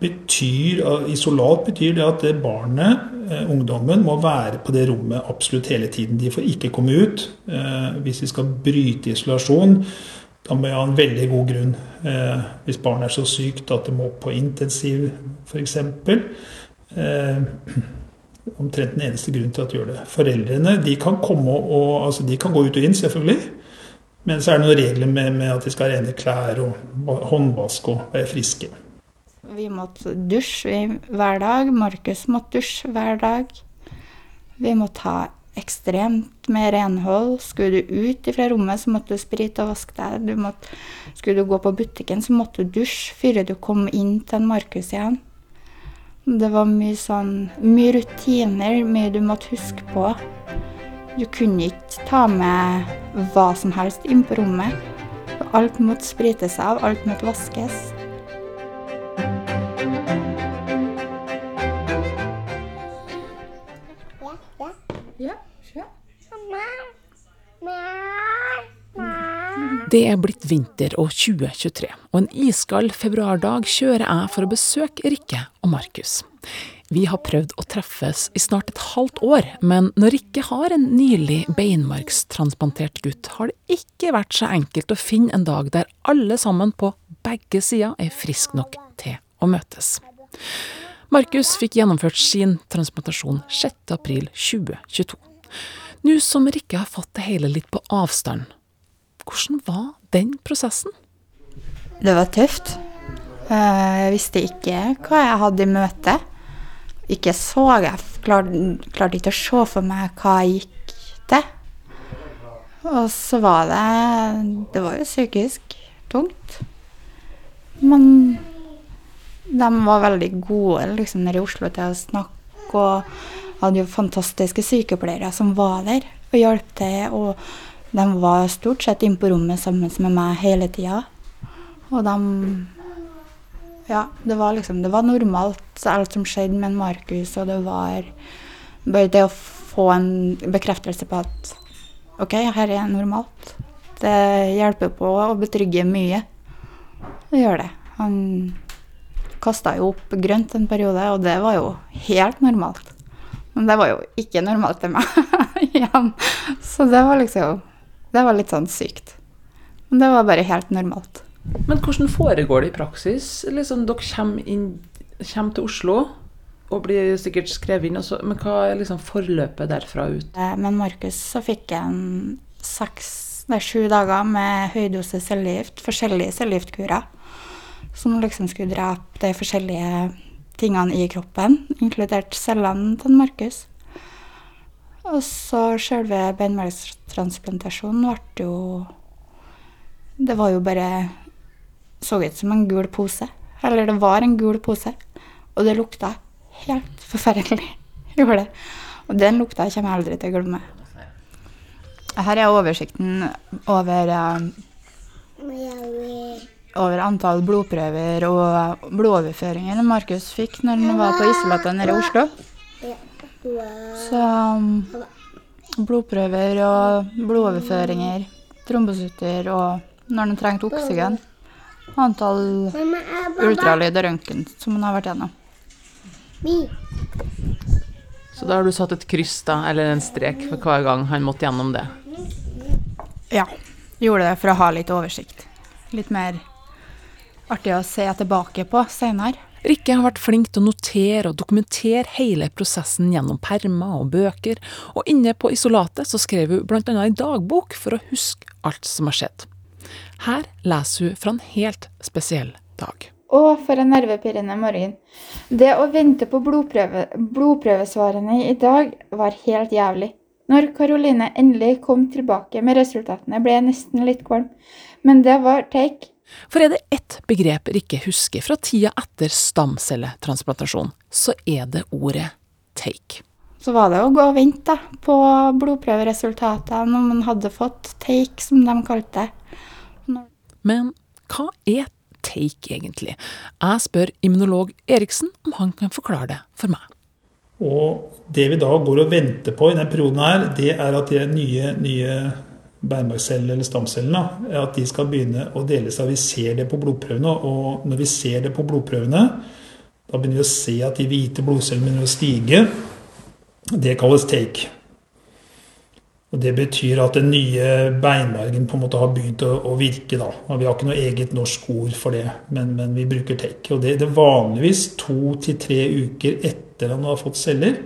betyr, 0.00 0.82
Isolat 1.12 1.66
betyr 1.68 1.94
det 1.94 2.04
at 2.06 2.24
det 2.24 2.42
barnet, 2.42 3.06
eh, 3.30 3.50
ungdommen, 3.50 4.02
må 4.04 4.18
være 4.22 4.58
på 4.64 4.72
det 4.72 4.88
rommet 4.90 5.28
absolutt 5.28 5.68
hele 5.68 5.86
tiden. 5.86 6.18
De 6.18 6.30
får 6.30 6.42
ikke 6.42 6.72
komme 6.74 6.96
ut. 7.02 7.30
Eh, 7.48 8.00
hvis 8.02 8.22
vi 8.22 8.26
skal 8.26 8.44
bryte 8.64 9.10
isolasjon, 9.10 9.84
Da 10.46 10.54
må 10.54 10.66
jeg 10.66 10.76
ha 10.76 10.82
en 10.86 10.96
veldig 10.96 11.28
god 11.28 11.48
grunn. 11.48 11.76
Hvis 12.64 12.76
barnet 12.78 13.04
er 13.04 13.08
så 13.08 13.24
sykt 13.26 13.70
at 13.74 13.86
det 13.86 13.94
må 13.94 14.12
på 14.20 14.30
intensiv, 14.30 15.10
f.eks. 15.46 15.76
Eh, 16.96 17.42
omtrent 18.58 18.94
den 18.94 19.02
eneste 19.08 19.32
grunnen 19.34 19.52
til 19.52 19.64
at 19.64 19.72
de 19.72 19.78
gjør 19.78 19.88
det. 19.90 20.00
Foreldrene 20.06 20.76
de 20.84 20.94
kan 21.00 21.18
komme 21.22 21.50
og, 21.50 22.06
altså 22.06 22.26
de 22.28 22.36
kan 22.38 22.54
gå 22.54 22.62
ut 22.66 22.76
og 22.78 22.88
inn, 22.88 22.94
selvfølgelig. 22.94 23.38
Men 24.26 24.42
så 24.42 24.52
er 24.52 24.58
det 24.58 24.66
noen 24.66 24.80
regler 24.80 25.10
med, 25.10 25.36
med 25.38 25.52
at 25.54 25.64
de 25.66 25.70
skal 25.70 25.86
ha 25.86 26.00
rene 26.00 26.14
klær 26.18 26.58
og 26.64 27.28
håndvask 27.30 27.92
og 27.92 28.08
være 28.14 28.26
friske. 28.30 28.70
Vi 29.56 29.68
måtte 29.70 30.16
dusje 30.26 30.98
hver 31.06 31.38
dag. 31.38 31.70
Markus 31.70 32.26
måtte 32.26 32.58
dusje 32.58 32.90
hver 32.90 33.20
dag. 33.22 33.52
Vi 34.58 34.72
måtte 34.74 35.04
ha 35.06 35.18
ekstremt 35.56 36.50
med 36.52 36.72
renhold. 36.74 37.38
Skulle 37.40 37.84
du 37.86 38.10
ut 38.10 38.28
fra 38.34 38.48
rommet, 38.50 38.82
så 38.82 38.90
måtte 38.90 39.14
du 39.14 39.22
sprite 39.22 39.62
og 39.62 39.72
vaske 39.74 39.94
deg. 39.96 40.26
Du 40.26 40.34
måtte, 40.40 40.74
skulle 41.14 41.42
du 41.44 41.48
gå 41.48 41.60
på 41.62 41.72
butikken, 41.78 42.22
så 42.22 42.34
måtte 42.34 42.64
du 42.64 42.80
dusje 42.80 43.14
før 43.16 43.44
du 43.46 43.54
kom 43.54 43.86
inn 43.92 44.18
til 44.26 44.44
Markus 44.48 44.92
igjen. 44.92 45.20
Det 46.26 46.48
var 46.50 46.66
mye 46.66 46.96
sånn 46.98 47.34
Mye 47.62 47.92
rutiner, 48.00 48.80
mye 48.82 49.12
du 49.14 49.20
måtte 49.22 49.52
huske 49.54 49.86
på. 49.92 50.10
Du 51.16 51.24
kunne 51.32 51.70
ikke 51.70 52.02
ta 52.04 52.26
med 52.28 52.90
hva 53.32 53.46
som 53.56 53.72
helst 53.72 54.04
inn 54.04 54.20
på 54.26 54.36
rommet. 54.36 54.76
Alt 55.56 55.78
måtte 55.80 56.04
sprites 56.04 56.58
av, 56.60 56.82
alt 56.84 57.06
måtte 57.08 57.30
vaskes. 57.30 57.95
Det 69.86 70.00
er 70.10 70.16
blitt 70.18 70.42
vinter 70.50 70.96
og 70.98 71.12
2023, 71.14 71.86
og 72.10 72.16
en 72.18 72.32
iskald 72.34 72.90
februardag 72.90 73.68
kjører 73.70 74.02
jeg 74.02 74.30
for 74.34 74.42
å 74.42 74.50
besøke 74.50 75.12
Rikke 75.12 75.44
og 75.62 75.70
Markus. 75.76 76.24
Vi 76.90 77.04
har 77.06 77.20
prøvd 77.22 77.54
å 77.54 77.64
treffes 77.70 78.24
i 78.34 78.42
snart 78.42 78.72
et 78.72 78.82
halvt 78.94 79.22
år, 79.22 79.46
men 79.62 79.92
når 79.94 80.16
Rikke 80.16 80.42
har 80.48 80.74
en 80.74 80.88
nylig 80.98 81.44
beinmarkstransplantert 81.54 82.98
gutt, 83.06 83.30
har 83.38 83.52
det 83.52 83.78
ikke 83.78 84.10
vært 84.16 84.34
så 84.34 84.50
enkelt 84.58 84.90
å 84.90 84.98
finne 84.98 85.30
en 85.38 85.46
dag 85.46 85.70
der 85.74 85.86
alle 86.10 86.38
sammen 86.38 86.74
på 86.74 86.90
begge 87.26 87.62
sider 87.62 87.94
er 88.02 88.10
friske 88.10 88.58
nok 88.58 88.74
til 88.98 89.20
å 89.38 89.50
møtes. 89.50 90.00
Markus 91.14 91.54
fikk 91.62 91.78
gjennomført 91.78 92.18
sin 92.18 92.58
transplantasjon 92.74 93.44
6.4.2022. 93.46 95.14
Nå 96.06 96.20
som 96.22 96.50
Rikke 96.50 96.82
har 96.82 96.90
fått 96.90 97.12
det 97.18 97.30
hele 97.30 97.54
litt 97.54 97.70
på 97.70 97.82
avstand, 97.94 98.50
hvordan 99.26 99.60
var 99.66 99.86
den 100.14 100.36
prosessen? 100.46 100.94
Det 102.00 102.14
var 102.14 102.30
tøft. 102.30 102.76
Eh, 103.50 103.94
jeg 104.04 104.14
visste 104.14 104.42
ikke 104.46 104.80
hva 105.06 105.22
jeg 105.22 105.42
hadde 105.42 105.64
i 105.64 105.70
møte. 105.70 106.16
Ikke 107.12 107.34
så 107.36 107.66
jeg 107.84 108.00
klarte, 108.24 108.62
klarte 108.94 109.18
ikke 109.18 109.32
å 109.34 109.38
se 109.38 109.62
for 109.70 109.86
meg 109.86 110.14
hva 110.20 110.38
jeg 110.42 110.62
gikk 110.62 110.96
til. 111.30 111.52
Og 112.86 113.06
så 113.10 113.40
var 113.42 113.66
det 113.70 113.84
Det 114.74 114.82
var 114.82 114.98
jo 114.98 115.06
psykisk 115.06 115.76
tungt. 116.12 116.58
Men 117.80 118.38
de 119.46 119.70
var 119.86 120.04
veldig 120.04 120.30
gode 120.42 120.86
liksom, 120.96 121.24
nede 121.24 121.38
i 121.38 121.42
Oslo 121.44 121.68
til 121.70 121.92
å 121.92 121.98
snakke, 121.98 122.32
og 122.74 123.04
hadde 123.60 123.80
jo 123.80 123.88
fantastiske 123.88 124.62
sykepleiere 124.64 125.30
som 125.32 125.54
var 125.56 125.84
der 125.86 126.06
og 126.32 126.38
hjalp 126.40 126.74
til. 126.78 127.12
og 127.12 127.36
de 127.96 128.20
var 128.20 128.48
stort 128.52 128.82
sett 128.84 129.02
inne 129.06 129.16
på 129.16 129.30
rommet 129.32 129.60
sammen 129.60 129.88
med 130.04 130.12
meg 130.12 130.40
hele 130.42 130.68
tida. 130.68 131.04
Og 131.88 132.02
de 132.04 132.16
Ja, 133.86 134.08
det 134.24 134.34
var 134.34 134.52
liksom 134.52 134.82
Det 134.82 134.90
var 134.90 135.02
normalt, 135.02 135.86
alt 135.86 136.12
som 136.12 136.24
skjedde 136.24 136.58
med 136.58 136.74
Markus, 136.74 137.36
og 137.36 137.46
det 137.46 137.62
var 137.64 138.04
bare 138.84 139.08
det 139.08 139.22
å 139.24 139.30
få 139.30 139.90
en 139.92 140.36
bekreftelse 140.36 141.06
på 141.06 141.20
at 141.22 141.54
OK, 142.18 142.32
her 142.32 142.68
er 142.68 142.88
normalt. 142.88 143.54
Det 144.00 144.56
hjelper 144.56 144.88
på 144.88 145.06
å 145.06 145.34
betrygge 145.38 145.84
mye. 145.84 146.22
Det 147.30 147.40
gjør 147.40 147.62
det. 147.62 147.70
Han 147.96 148.16
kasta 149.40 149.76
jo 149.76 149.92
opp 149.92 150.10
grønt 150.10 150.54
en 150.54 150.66
periode, 150.66 151.06
og 151.12 151.22
det 151.24 151.38
var 151.40 151.56
jo 151.56 151.76
helt 152.08 152.40
normalt. 152.44 152.92
Men 153.54 153.68
det 153.70 153.78
var 153.80 153.92
jo 153.92 154.02
ikke 154.20 154.44
normalt 154.44 154.82
til 154.82 154.92
meg 154.96 155.06
igjen. 155.70 156.12
Så 156.60 156.88
det 156.90 157.04
var 157.06 157.20
liksom 157.20 157.62
det 158.16 158.24
var 158.26 158.36
litt 158.36 158.52
sånn 158.52 158.68
sykt. 158.70 159.14
Men 159.90 160.02
det 160.02 160.12
var 160.16 160.26
bare 160.26 160.46
helt 160.46 160.72
normalt. 160.74 161.22
Men 161.68 161.78
hvordan 161.78 162.08
foregår 162.10 162.64
det 162.64 162.72
i 162.72 162.76
praksis? 162.76 163.28
Liksom, 163.52 163.84
dere 163.86 164.02
kommer, 164.02 164.46
inn, 164.50 164.70
kommer 165.20 165.54
til 165.54 165.68
Oslo 165.68 165.98
og 166.74 166.82
blir 166.82 167.14
sikkert 167.20 167.50
skrevet 167.52 167.86
inn, 167.86 167.98
også, 168.00 168.18
men 168.26 168.38
hva 168.42 168.56
er 168.66 168.80
liksom 168.80 168.98
forløpet 168.98 169.70
derfra 169.70 170.08
ut? 170.16 170.32
Med 170.34 170.64
men 170.64 170.80
Markus 170.80 171.18
så 171.34 171.42
fikk 171.44 171.70
han 171.76 172.40
seks, 172.58 173.10
nei, 173.52 173.60
sju 173.62 173.86
dager 173.92 174.26
med 174.26 174.72
høydose 174.74 175.20
cellegift, 175.22 175.78
forskjellige 175.84 176.34
cellegiftkurer, 176.40 177.06
som 177.96 178.18
liksom 178.18 178.50
skulle 178.50 178.74
drepe 178.74 179.22
de 179.22 179.30
forskjellige 179.38 179.92
tingene 180.58 180.96
i 180.98 181.06
kroppen, 181.12 181.60
inkludert 181.78 182.34
cellene 182.34 182.96
til 182.98 183.14
Markus. 183.14 183.64
Og 185.06 185.22
så 185.22 185.62
sjølve 185.78 186.32
beinmargstransplantasjonen 186.38 188.08
ble 188.08 188.46
jo 188.46 188.56
Det 190.18 190.34
var 190.38 190.50
jo 190.50 190.62
bare 190.64 191.08
Så 192.02 192.18
ut 192.22 192.36
som 192.36 192.52
en 192.52 192.66
gul 192.68 192.88
pose. 192.88 193.28
Eller 193.62 193.86
det 193.86 193.98
var 194.00 194.22
en 194.22 194.36
gul 194.36 194.58
pose. 194.60 194.92
Og 195.56 195.64
det 195.64 195.76
lukta 195.76 196.14
helt 196.66 197.00
forferdelig. 197.00 197.68
Gjorde 198.16 198.42
det. 198.42 198.48
Og 199.06 199.18
den 199.18 199.38
lukta 199.38 199.68
kommer 199.70 199.90
jeg 199.90 199.98
aldri 200.00 200.18
til 200.20 200.30
å 200.30 200.36
glemme. 200.36 200.60
Her 202.16 202.40
er 202.40 202.52
oversikten 202.52 203.26
over 203.68 204.08
uh, 204.08 204.40
over 206.76 207.02
antall 207.04 207.42
blodprøver 207.44 208.24
og 208.28 208.86
blodoverføringer 208.88 209.82
Markus 209.84 210.30
fikk 210.36 210.62
når 210.64 210.84
han 210.84 211.00
var 211.00 211.16
på 211.18 211.28
isolatet 211.30 211.76
nede 211.76 211.92
i 211.92 212.00
Oslo. 212.00 212.26
Så 214.08 214.20
um, 214.20 214.84
blodprøver 215.76 216.60
og 216.66 217.16
blodoverføringer, 217.18 218.26
trombocytter 218.66 219.50
og 219.54 220.12
når 220.12 220.32
den 220.32 220.40
trengte 220.40 220.70
oksygen. 220.70 221.18
Antall 221.96 222.68
ultralyd 223.40 223.94
og 223.96 224.04
røntgen 224.08 224.42
som 224.58 224.74
han 224.76 224.86
har 224.88 224.96
vært 224.98 225.10
gjennom. 225.12 225.30
Så 228.36 228.44
da 228.44 228.58
har 228.58 228.66
du 228.66 228.72
satt 228.74 228.92
et 228.92 229.06
kryss, 229.08 229.38
da, 229.46 229.62
eller 229.70 229.94
en 229.94 230.02
strek 230.04 230.42
for 230.50 230.60
hver 230.60 230.84
gang 230.84 231.06
han 231.08 231.24
måtte 231.24 231.46
gjennom 231.46 231.72
det? 231.72 231.86
Ja. 233.32 233.46
Gjorde 233.98 234.26
det 234.28 234.36
for 234.36 234.52
å 234.52 234.58
ha 234.60 234.68
litt 234.76 234.90
oversikt. 234.92 235.46
Litt 235.96 236.10
mer 236.12 236.36
artig 237.48 237.72
å 237.72 237.82
se 237.86 238.04
tilbake 238.18 238.66
på 238.68 238.82
seinere. 238.92 239.40
Rikke 239.66 239.96
har 239.98 240.04
vært 240.04 240.20
flink 240.22 240.52
til 240.52 240.62
å 240.62 240.68
notere 240.68 241.32
og 241.32 241.40
dokumentere 241.40 242.06
hele 242.14 242.46
prosessen 242.54 243.10
gjennom 243.10 243.40
permer 243.42 243.96
og 243.98 244.12
bøker, 244.12 244.60
og 244.94 245.10
inne 245.10 245.34
på 245.34 245.50
isolatet 245.56 246.06
så 246.06 246.20
skrev 246.22 246.54
hun 246.54 246.62
bl.a. 246.70 246.82
en 247.02 247.18
dagbok 247.18 247.74
for 247.74 247.96
å 247.96 248.02
huske 248.12 248.46
alt 248.66 248.86
som 248.86 249.10
har 249.10 249.18
skjedd. 249.18 249.48
Her 250.26 250.46
leser 250.62 251.08
hun 251.08 251.18
fra 251.18 251.34
en 251.34 251.42
helt 251.56 251.90
spesiell 252.04 252.54
dag. 252.78 253.10
Å, 253.26 253.56
for 253.66 253.82
en 253.82 253.90
nervepirrende 253.90 254.54
morgen. 254.60 254.94
Det 255.50 255.72
å 255.74 255.88
vente 255.90 256.28
på 256.30 256.38
blodprøve, 256.46 257.08
blodprøvesvarene 257.18 258.44
i 258.46 258.54
dag 258.60 258.94
var 259.10 259.34
helt 259.48 259.74
jævlig. 259.74 260.12
Når 260.46 260.70
Karoline 260.76 261.32
endelig 261.34 261.80
kom 261.82 262.06
tilbake 262.12 262.62
med 262.62 262.78
resultatene, 262.78 263.42
ble 263.42 263.56
jeg 263.56 263.66
nesten 263.66 264.06
litt 264.06 264.22
kvalm. 264.28 264.46
Men 265.02 265.26
det 265.26 265.40
var 265.42 265.66
take 265.72 266.14
for 266.50 266.64
er 266.64 266.72
det 266.74 266.82
ett 266.94 267.20
begrep 267.28 267.70
Rikke 267.74 268.00
husker 268.06 268.44
fra 268.44 268.56
tida 268.58 268.92
etter 268.98 269.32
stamcelletransplantasjon, 269.32 270.92
så 271.10 271.34
er 271.46 271.66
det 271.70 271.86
ordet 271.94 272.28
take. 272.78 273.22
Så 273.62 273.72
var 273.74 273.90
det 273.90 274.02
å 274.04 274.12
gå 274.14 274.22
og 274.22 274.36
vente 274.36 274.76
på 275.02 275.16
blodprøveresultatene 275.60 276.98
om 277.00 277.10
man 277.10 277.24
hadde 277.26 277.50
fått 277.50 277.96
take, 278.02 278.42
som 278.42 278.62
de 278.66 278.76
kalte 278.86 279.26
det. 279.26 280.20
Men 280.66 280.92
hva 281.30 281.48
er 281.66 281.88
take 282.26 282.74
egentlig? 282.74 283.14
Jeg 283.62 283.82
spør 283.82 284.12
immunolog 284.26 284.72
Eriksen 284.90 285.32
om 285.46 285.56
han 285.60 285.72
kan 285.78 285.90
forklare 285.94 286.30
det 286.34 286.38
for 286.58 286.70
meg. 286.74 286.84
Og 287.62 288.18
det 288.34 288.50
vi 288.52 288.58
da 288.60 288.68
går 288.84 289.00
og 289.04 289.12
venter 289.12 289.54
på 289.56 289.70
i 289.70 289.76
denne 289.76 289.88
perioden 289.90 290.20
her, 290.20 290.48
det 290.58 290.74
er 290.74 290.98
at 290.98 291.12
de 291.12 291.22
nye, 291.30 291.72
nye 291.80 292.16
beinmargcellene 292.80 293.56
eller 293.56 293.66
stamcellene, 293.66 294.52
at 294.60 294.76
de 294.76 294.84
skal 294.88 295.08
begynne 295.10 295.48
å 295.56 295.64
dele 295.66 295.92
seg. 295.94 296.10
Vi 296.12 296.18
ser 296.20 296.58
det 296.58 296.68
på 296.70 296.78
blodprøvene, 296.80 297.32
og 297.48 297.86
når 297.88 298.02
vi 298.02 298.08
ser 298.10 298.44
det 298.44 298.52
på 298.56 298.66
blodprøvene, 298.68 299.22
da 300.06 300.20
begynner 300.20 300.38
vi 300.38 300.44
å 300.44 300.48
se 300.48 300.76
at 300.86 301.00
de 301.00 301.08
hvite 301.10 301.44
blodcellene 301.46 301.88
begynner 301.88 302.06
å 302.06 302.10
stige. 302.10 302.64
Det 303.66 303.96
kalles 303.98 304.26
take. 304.30 304.68
Og 306.34 306.42
Det 306.42 306.52
betyr 306.54 307.00
at 307.00 307.14
den 307.14 307.30
nye 307.30 307.90
beinmargen 308.02 308.66
på 308.66 308.76
en 308.76 308.82
måte 308.82 308.98
har 309.00 309.12
begynt 309.14 309.42
å, 309.46 309.52
å 309.70 309.74
virke. 309.78 310.18
da. 310.18 310.28
Og 310.50 310.60
Vi 310.60 310.66
har 310.66 310.76
ikke 310.76 310.88
noe 310.90 310.98
eget 311.00 311.34
norsk 311.34 311.68
ord 311.72 311.94
for 311.96 312.14
det, 312.14 312.26
men, 312.50 312.74
men 312.76 312.94
vi 312.94 313.06
bruker 313.08 313.38
take. 313.40 313.74
Og 313.74 313.80
det, 313.82 313.96
det 314.02 314.08
er 314.08 314.16
vanligvis 314.18 314.88
to 315.00 315.36
til 315.42 315.58
tre 315.62 315.80
uker 315.86 316.42
etter 316.44 316.92
at 316.92 317.00
man 317.00 317.14
har 317.14 317.22
fått 317.22 317.40
celler, 317.40 317.78